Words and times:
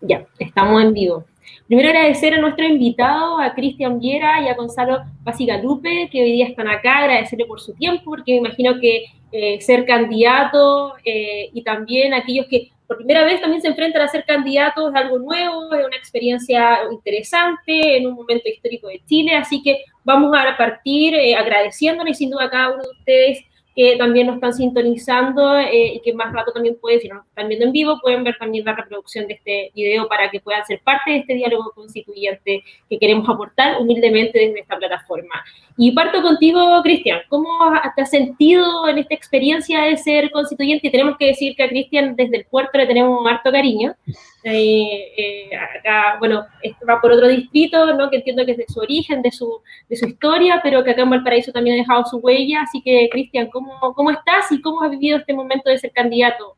Ya, 0.00 0.26
estamos 0.38 0.82
en 0.82 0.94
vivo. 0.94 1.24
Primero 1.66 1.90
agradecer 1.90 2.34
a 2.34 2.40
nuestro 2.40 2.64
invitado, 2.64 3.38
a 3.38 3.54
Cristian 3.54 4.00
Viera 4.00 4.40
y 4.42 4.48
a 4.48 4.54
Gonzalo 4.54 5.02
Basigalupe, 5.22 6.08
que 6.10 6.22
hoy 6.22 6.32
día 6.32 6.46
están 6.46 6.68
acá, 6.68 6.98
agradecerle 6.98 7.44
por 7.44 7.60
su 7.60 7.74
tiempo, 7.74 8.02
porque 8.06 8.32
me 8.32 8.38
imagino 8.48 8.80
que 8.80 9.04
eh, 9.32 9.60
ser 9.60 9.84
candidato 9.84 10.94
eh, 11.04 11.50
y 11.52 11.62
también 11.62 12.14
aquellos 12.14 12.46
que 12.48 12.70
por 12.86 12.96
primera 12.96 13.24
vez 13.24 13.40
también 13.40 13.62
se 13.62 13.68
enfrentan 13.68 14.02
a 14.02 14.08
ser 14.08 14.24
candidatos 14.24 14.90
es 14.90 14.96
algo 14.96 15.18
nuevo, 15.18 15.72
es 15.74 15.86
una 15.86 15.96
experiencia 15.96 16.80
interesante 16.90 17.98
en 17.98 18.08
un 18.08 18.14
momento 18.14 18.48
histórico 18.48 18.88
de 18.88 19.00
Chile, 19.06 19.34
así 19.34 19.62
que 19.62 19.84
vamos 20.02 20.36
a 20.36 20.56
partir 20.56 21.14
eh, 21.14 21.36
agradeciéndole 21.36 22.14
sin 22.14 22.30
duda 22.30 22.46
a 22.46 22.50
cada 22.50 22.74
uno 22.74 22.82
de 22.82 22.90
ustedes 22.90 23.44
que 23.74 23.96
también 23.96 24.26
nos 24.26 24.36
están 24.36 24.52
sintonizando 24.52 25.58
eh, 25.58 25.94
y 25.94 26.00
que 26.00 26.12
más 26.12 26.32
rato 26.32 26.52
también 26.52 26.76
pueden, 26.80 27.00
si 27.00 27.08
nos 27.08 27.24
están 27.26 27.48
viendo 27.48 27.66
en 27.66 27.72
vivo, 27.72 27.98
pueden 28.02 28.24
ver 28.24 28.36
también 28.38 28.64
la 28.64 28.74
reproducción 28.74 29.26
de 29.26 29.34
este 29.34 29.70
video 29.74 30.08
para 30.08 30.30
que 30.30 30.40
puedan 30.40 30.64
ser 30.66 30.80
parte 30.80 31.10
de 31.10 31.16
este 31.18 31.34
diálogo 31.34 31.70
constituyente 31.74 32.62
que 32.88 32.98
queremos 32.98 33.28
aportar 33.28 33.80
humildemente 33.80 34.38
desde 34.38 34.60
esta 34.60 34.76
plataforma. 34.76 35.44
Y 35.76 35.92
parto 35.92 36.20
contigo, 36.22 36.80
Cristian, 36.82 37.20
¿cómo 37.28 37.48
te 37.96 38.02
has 38.02 38.10
sentido 38.10 38.88
en 38.88 38.98
esta 38.98 39.14
experiencia 39.14 39.82
de 39.82 39.96
ser 39.96 40.30
constituyente? 40.30 40.90
tenemos 40.90 41.16
que 41.16 41.26
decir 41.26 41.56
que 41.56 41.62
a 41.62 41.68
Cristian 41.68 42.16
desde 42.16 42.38
el 42.38 42.44
puerto 42.44 42.76
le 42.78 42.86
tenemos 42.86 43.20
un 43.20 43.28
harto 43.28 43.50
cariño. 43.50 43.94
Eh, 44.42 45.12
eh, 45.16 45.50
acá, 45.78 46.16
bueno, 46.18 46.46
va 46.88 47.00
por 47.00 47.12
otro 47.12 47.28
distrito, 47.28 47.94
¿no? 47.94 48.08
que 48.08 48.16
entiendo 48.16 48.44
que 48.46 48.52
es 48.52 48.58
de 48.58 48.66
su 48.68 48.80
origen, 48.80 49.22
de 49.22 49.30
su, 49.30 49.60
de 49.88 49.96
su 49.96 50.06
historia, 50.06 50.60
pero 50.62 50.82
que 50.82 50.90
acá 50.92 51.02
en 51.02 51.10
Valparaíso 51.10 51.52
también 51.52 51.76
ha 51.76 51.80
dejado 51.80 52.04
su 52.04 52.18
huella. 52.18 52.62
Así 52.62 52.80
que, 52.82 53.08
Cristian, 53.10 53.48
¿cómo, 53.48 53.59
¿cómo 53.94 54.10
estás 54.10 54.50
y 54.50 54.60
cómo 54.60 54.82
has 54.82 54.90
vivido 54.90 55.18
este 55.18 55.34
momento 55.34 55.70
de 55.70 55.78
ser 55.78 55.92
candidato? 55.92 56.56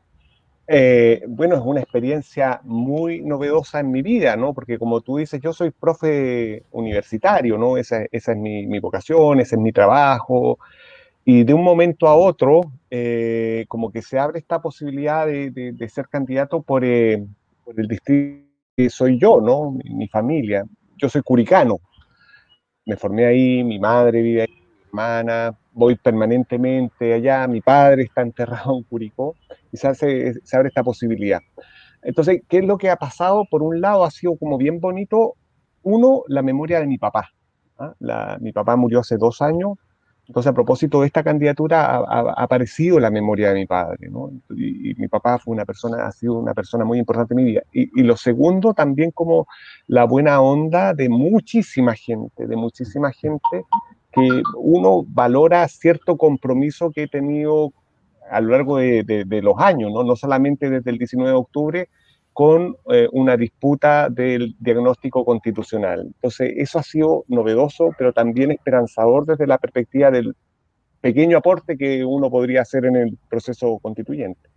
Eh, 0.67 1.21
bueno, 1.27 1.55
es 1.55 1.61
una 1.63 1.81
experiencia 1.81 2.61
muy 2.63 3.21
novedosa 3.21 3.79
en 3.81 3.91
mi 3.91 4.01
vida, 4.01 4.35
¿no? 4.35 4.53
Porque 4.53 4.77
como 4.77 5.01
tú 5.01 5.17
dices, 5.17 5.41
yo 5.41 5.51
soy 5.51 5.71
profe 5.71 6.63
universitario, 6.71 7.57
¿no? 7.57 7.77
Esa, 7.77 8.05
es 8.11 8.27
mi, 8.35 8.79
vocación, 8.79 9.39
ese 9.39 9.55
es 9.55 9.61
mi 9.61 9.71
trabajo. 9.71 10.57
Y 11.25 11.43
de 11.43 11.53
un 11.53 11.63
momento 11.63 12.07
a 12.07 12.15
otro, 12.15 12.61
como 13.67 13.91
que 13.91 14.01
se 14.01 14.19
abre 14.19 14.39
esta 14.39 14.61
posibilidad 14.61 15.25
de, 15.27 15.89
ser 15.89 16.07
candidato 16.07 16.61
por, 16.61 16.83
por 17.63 17.79
el 17.79 17.87
distrito 17.87 18.43
que 18.75 18.89
soy 18.89 19.19
yo, 19.19 19.39
¿no? 19.41 19.71
Mi, 19.71 20.07
familia. 20.07 20.65
Yo 20.97 21.09
soy 21.09 21.21
curicano. 21.21 21.79
Me 22.85 22.95
formé 22.97 23.25
ahí, 23.25 23.63
mi 23.63 23.79
madre 23.79 24.21
vive 24.21 24.41
ahí, 24.43 24.62
hermana, 24.93 25.57
voy 25.73 25.95
permanentemente 25.95 27.13
allá, 27.13 27.47
mi 27.47 27.61
padre 27.61 28.03
está 28.03 28.21
enterrado 28.21 28.77
en 28.77 28.83
Curicó 28.83 29.35
y 29.71 29.77
se, 29.77 29.93
se 29.95 30.55
abre 30.55 30.69
esta 30.69 30.83
posibilidad. 30.83 31.39
Entonces, 32.03 32.41
¿qué 32.47 32.59
es 32.59 32.65
lo 32.65 32.77
que 32.77 32.89
ha 32.89 32.97
pasado? 32.97 33.45
Por 33.49 33.63
un 33.63 33.81
lado, 33.81 34.03
ha 34.03 34.11
sido 34.11 34.37
como 34.37 34.57
bien 34.57 34.79
bonito, 34.79 35.35
uno, 35.81 36.23
la 36.27 36.41
memoria 36.41 36.79
de 36.79 36.87
mi 36.87 36.97
papá. 36.97 37.29
¿ah? 37.79 37.93
La, 37.99 38.37
mi 38.39 38.51
papá 38.51 38.75
murió 38.75 38.99
hace 38.99 39.17
dos 39.17 39.41
años 39.41 39.77
entonces, 40.27 40.49
a 40.49 40.53
propósito 40.53 41.01
de 41.01 41.07
esta 41.07 41.21
candidatura, 41.21 41.85
ha, 41.85 41.97
ha, 41.97 42.43
aparecido 42.43 42.97
la 42.99 43.11
memoria 43.11 43.49
de 43.49 43.55
mi 43.55 43.65
padre, 43.65 44.09
¿no? 44.09 44.31
Y, 44.55 44.91
y, 44.91 44.95
mi 44.95 45.09
papá 45.09 45.37
fue 45.37 45.53
una 45.53 45.65
persona, 45.65 46.07
ha 46.07 46.11
sido 46.13 46.35
una 46.35 46.53
persona 46.53 46.85
muy 46.85 46.97
importante 46.97 47.33
en 47.33 47.37
mi 47.37 47.43
vida. 47.43 47.63
Y, 47.73 47.99
y, 47.99 48.03
lo 48.03 48.15
segundo, 48.15 48.73
también 48.73 49.11
como 49.11 49.47
la 49.87 50.05
buena 50.05 50.39
onda 50.39 50.93
de 50.93 51.09
muchísima 51.09 51.93
gente, 51.93 52.47
de 52.47 52.55
muchísima 52.55 53.11
gente 53.11 53.65
que 54.13 54.43
uno 54.57 55.05
valora 55.07 55.67
cierto 55.67 56.17
compromiso 56.17 56.91
que 56.91 57.03
he 57.03 57.07
tenido 57.07 57.73
a 58.29 58.41
lo 58.41 58.51
largo 58.51 58.77
de, 58.77 59.03
de, 59.03 59.25
de 59.25 59.41
los 59.41 59.55
años, 59.59 59.91
¿no? 59.91 60.03
No 60.03 60.15
solamente 60.15 60.69
desde 60.69 60.91
el 60.91 60.97
19 60.97 61.31
de 61.31 61.37
octubre, 61.37 61.89
con 62.33 62.75
eh, 62.91 63.07
una 63.11 63.37
disputa 63.37 64.09
del 64.09 64.55
diagnóstico 64.59 65.23
constitucional. 65.23 66.01
Entonces, 66.01 66.53
eso 66.57 66.79
ha 66.79 66.83
sido 66.83 67.25
novedoso, 67.27 67.91
pero 67.97 68.11
también 68.11 68.51
esperanzador 68.51 69.25
desde 69.25 69.45
la 69.45 69.59
perspectiva 69.59 70.09
del 70.09 70.35
pequeño 70.99 71.37
aporte 71.37 71.77
que 71.77 72.03
uno 72.03 72.31
podría 72.31 72.61
hacer 72.61 72.85
en 72.85 72.95
el 72.95 73.17
proceso 73.29 73.77
constituyente. 73.79 74.49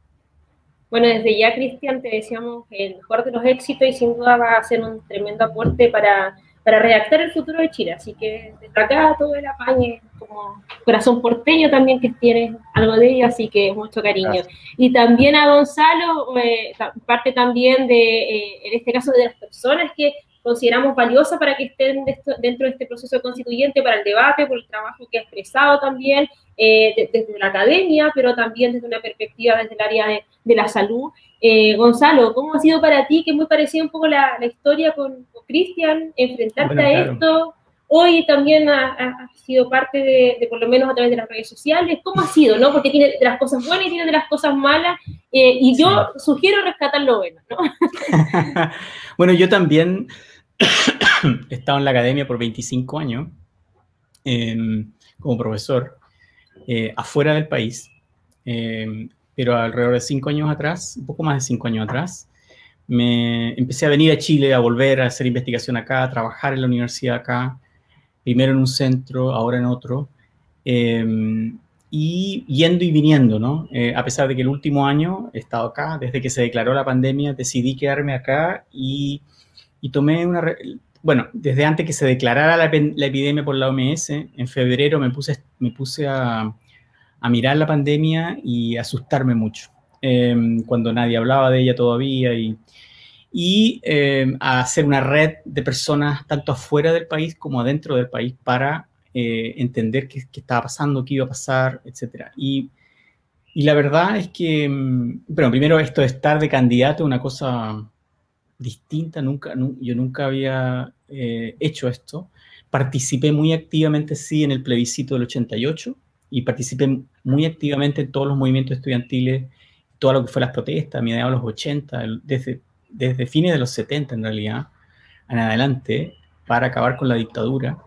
Bueno, 0.89 1.09
desde 1.09 1.39
ya, 1.39 1.55
Cristian, 1.55 2.01
te 2.01 2.09
deseamos 2.09 2.65
el 2.71 2.97
mejor 2.97 3.25
de 3.25 3.33
los 3.33 3.45
éxitos 3.45 3.89
y 3.89 3.93
sin 3.93 4.17
duda 4.17 4.37
va 4.37 4.53
a 4.53 4.65
ser 4.65 4.83
un 4.83 5.07
tremendo 5.07 5.45
aporte 5.45 5.91
para 5.91 6.37
para 6.67 6.81
redactar 6.81 7.21
el 7.21 7.31
futuro 7.31 7.61
de 7.61 7.71
Chile. 7.71 7.93
Así 7.93 8.13
que 8.15 8.53
desde 8.61 8.81
acá 8.81 9.15
todo 9.17 9.37
el 9.37 9.47
apañe, 9.47 10.03
como 10.19 10.65
corazón 10.85 11.23
porteño 11.23 11.71
también 11.71 12.01
que 12.01 12.09
tiene 12.21 12.57
algo 12.75 12.97
de 12.97 13.09
ello, 13.09 13.27
así 13.27 13.49
que 13.49 13.73
mucho 13.73 14.03
cariño. 14.03 14.33
Gracias. 14.33 14.49
Y 14.77 14.93
también 14.93 15.37
a 15.37 15.55
Gonzalo, 15.55 16.37
eh, 16.37 16.73
parte 17.07 17.31
también 17.31 17.87
de, 17.87 17.95
eh, 17.95 18.61
en 18.65 18.75
este 18.75 18.93
caso, 18.93 19.13
de 19.13 19.27
las 19.27 19.35
personas 19.37 19.93
que 19.97 20.13
consideramos 20.43 20.97
valiosas 20.97 21.39
para 21.39 21.57
que 21.57 21.67
estén 21.67 22.05
dentro 22.39 22.67
de 22.67 22.73
este 22.73 22.87
proceso 22.87 23.23
constituyente, 23.23 23.81
para 23.81 23.99
el 23.99 24.05
debate, 24.05 24.45
por 24.47 24.59
el 24.59 24.67
trabajo 24.67 25.07
que 25.09 25.19
ha 25.19 25.23
expresado 25.23 25.79
también 25.79 26.29
eh, 26.57 27.09
desde 27.13 27.39
la 27.39 27.47
academia, 27.47 28.11
pero 28.13 28.35
también 28.35 28.73
desde 28.73 28.89
una 28.89 29.01
perspectiva 29.01 29.57
desde 29.57 29.77
el 29.77 29.81
área 29.81 30.09
de, 30.09 30.25
de 30.43 30.55
la 30.57 30.67
salud. 30.67 31.13
Eh, 31.41 31.77
Gonzalo, 31.77 32.35
¿cómo 32.35 32.55
ha 32.55 32.59
sido 32.59 32.81
para 32.81 33.07
ti, 33.07 33.23
que 33.23 33.31
es 33.31 33.37
muy 33.37 33.47
parecida 33.47 33.85
un 33.85 33.91
poco 33.91 34.09
la, 34.09 34.37
la 34.41 34.47
historia 34.47 34.93
con 34.93 35.27
Cristian, 35.47 36.13
enfrentarte 36.17 36.75
bueno, 36.75 36.89
a 36.89 37.13
esto? 37.13 37.55
Hoy 37.89 38.27
también 38.27 38.69
ha, 38.69 38.95
ha 38.95 39.29
sido 39.35 39.71
parte 39.71 39.99
de, 39.99 40.37
de, 40.41 40.47
por 40.49 40.59
lo 40.59 40.69
menos 40.69 40.91
a 40.91 40.95
través 40.95 41.11
de 41.11 41.17
las 41.17 41.29
redes 41.29 41.49
sociales. 41.49 42.01
¿Cómo 42.03 42.21
ha 42.21 42.27
sido, 42.27 42.59
no? 42.59 42.73
Porque 42.73 42.91
tiene 42.91 43.15
de 43.19 43.25
las 43.25 43.39
cosas 43.39 43.65
buenas 43.65 43.87
y 43.87 43.91
tiene 43.91 44.07
de 44.07 44.13
las 44.13 44.29
cosas 44.29 44.57
malas. 44.57 44.99
Eh, 45.31 45.59
y 45.61 45.79
yo 45.79 46.09
sí. 46.15 46.25
sugiero 46.25 46.63
rescatar 46.63 47.01
lo 47.03 47.19
bueno, 47.19 47.41
¿no? 47.49 47.59
bueno, 49.19 49.33
yo 49.35 49.49
también 49.49 50.09
he 51.51 51.55
estado 51.55 51.79
en 51.79 51.85
la 51.85 51.93
academia 51.93 52.27
por 52.27 52.39
25 52.39 52.99
años 52.99 53.29
eh, 54.25 54.57
como 55.21 55.39
profesor 55.39 55.99
eh, 56.67 56.93
afuera 56.97 57.35
del 57.35 57.47
país. 57.47 57.89
Eh, 58.45 59.09
pero 59.37 59.57
alrededor 59.57 59.95
de 59.95 60.01
cinco 60.01 60.31
años 60.31 60.51
atrás, 60.51 60.97
un 60.97 61.07
poco 61.07 61.23
más 61.23 61.37
de 61.37 61.41
cinco 61.43 61.69
años 61.69 61.85
atrás, 61.85 62.29
me 62.89 63.55
empecé 63.55 63.87
a 63.87 63.91
venir 63.91 64.13
a 64.13 64.19
Chile, 64.19 64.55
a 64.55 64.59
volver 64.59 65.01
a 65.01 65.07
hacer 65.07 65.27
investigación 65.27 65.77
acá, 65.77 66.03
a 66.03 66.11
trabajar 66.11 66.55
en 66.55 66.61
la 66.61 66.67
universidad 66.67 67.17
acá, 67.17 67.59
primero 68.25 68.53
en 68.53 68.59
un 68.59 68.67
centro, 68.67 69.33
ahora 69.33 69.59
en 69.59 69.65
otro, 69.65 70.09
eh, 70.65 71.53
y 71.91 72.45
yendo 72.49 72.85
y 72.85 72.91
viniendo, 72.91 73.39
¿no? 73.39 73.69
Eh, 73.73 73.95
a 73.95 74.05
pesar 74.05 74.29
de 74.29 74.37
que 74.37 74.43
el 74.43 74.49
último 74.49 74.87
año 74.87 75.31
he 75.33 75.39
estado 75.39 75.69
acá, 75.69 75.99
desde 75.99 76.21
que 76.21 76.31
se 76.31 76.43
declaró 76.43 76.75
la 76.75 76.85
pandemia, 76.85 77.33
decidí 77.35 77.77
quedarme 77.77 78.15
acá 78.15 78.65
y, 78.73 79.23
y 79.81 79.91
tomé 79.91 80.27
una... 80.27 80.43
Bueno, 81.03 81.29
desde 81.33 81.65
antes 81.65 81.87
que 81.87 81.93
se 81.93 82.05
declarara 82.05 82.57
la, 82.57 82.71
la, 82.97 83.07
epidemia 83.07 83.45
por 83.45 83.55
la 83.55 83.69
OMS, 83.69 84.11
en 84.11 84.49
febrero 84.49 84.99
me 84.99 85.11
puse, 85.11 85.43
me 85.61 85.71
puse 85.71 86.09
a, 86.09 86.53
a 87.21 87.29
mirar 87.31 87.57
la 87.57 87.67
pandemia 87.67 88.39
y 88.43 88.77
asustarme 88.77 89.35
mucho, 89.35 89.71
eh, 90.03 90.37
cuando 90.67 90.93
nadie 90.93 91.17
hablaba 91.17 91.51
de 91.51 91.61
ella 91.61 91.75
todavía 91.75 92.35
y, 92.35 92.57
y 93.33 93.81
eh, 93.85 94.35
a 94.41 94.61
hacer 94.61 94.85
una 94.85 95.01
red 95.01 95.35
de 95.45 95.63
personas 95.63 96.27
tanto 96.27 96.53
afuera 96.53 96.93
del 96.93 97.07
país 97.07 97.35
como 97.35 97.61
adentro 97.61 97.97
del 97.97 98.09
país 98.09 98.35
para 98.43 98.89
eh, 99.13 99.55
entender 99.59 100.09
qué, 100.09 100.23
qué, 100.31 100.41
estaba 100.41 100.63
pasando, 100.63 101.05
qué 101.05 101.15
iba 101.15 101.25
a 101.25 101.29
pasar, 101.29 101.81
etc. 101.85 102.27
Y, 102.37 102.71
y, 103.55 103.63
la 103.63 103.75
verdad 103.75 104.19
es 104.19 104.29
que, 104.29 104.69
mm, 104.69 105.25
bueno, 105.29 105.51
primero 105.51 105.79
esto 105.81 106.01
de 106.01 106.07
estar 106.07 106.39
de 106.39 106.49
candidato 106.49 107.03
es 107.03 107.07
una 107.07 107.21
cosa 107.21 107.91
distinta, 108.59 109.23
nunca, 109.23 109.55
no, 109.55 109.75
yo 109.81 109.95
nunca 109.95 110.27
había 110.27 110.93
eh, 111.09 111.57
hecho 111.61 111.89
esto. 111.89 112.31
Participé 112.71 113.33
muy 113.33 113.53
activamente, 113.53 114.15
sí, 114.15 114.45
en 114.45 114.53
el 114.53 114.63
plebiscito 114.63 115.15
del 115.15 115.25
88, 115.25 115.97
y 116.31 116.43
participé 116.43 117.01
muy 117.25 117.45
activamente 117.45 118.03
en 118.03 118.13
todos 118.13 118.27
los 118.27 118.37
movimientos 118.37 118.77
estudiantiles, 118.77 119.47
todo 119.99 120.13
lo 120.15 120.25
que 120.25 120.33
fue 120.33 120.41
las 120.41 120.53
protestas, 120.53 121.03
mediados 121.03 121.33
de 121.33 121.37
los 121.37 121.47
80, 121.47 122.03
desde, 122.23 122.61
desde 122.89 123.27
fines 123.27 123.53
de 123.53 123.59
los 123.59 123.71
70 123.71 124.15
en 124.15 124.23
realidad, 124.23 124.69
en 125.29 125.39
adelante, 125.39 126.15
para 126.47 126.69
acabar 126.69 126.97
con 126.97 127.09
la 127.09 127.15
dictadura. 127.17 127.79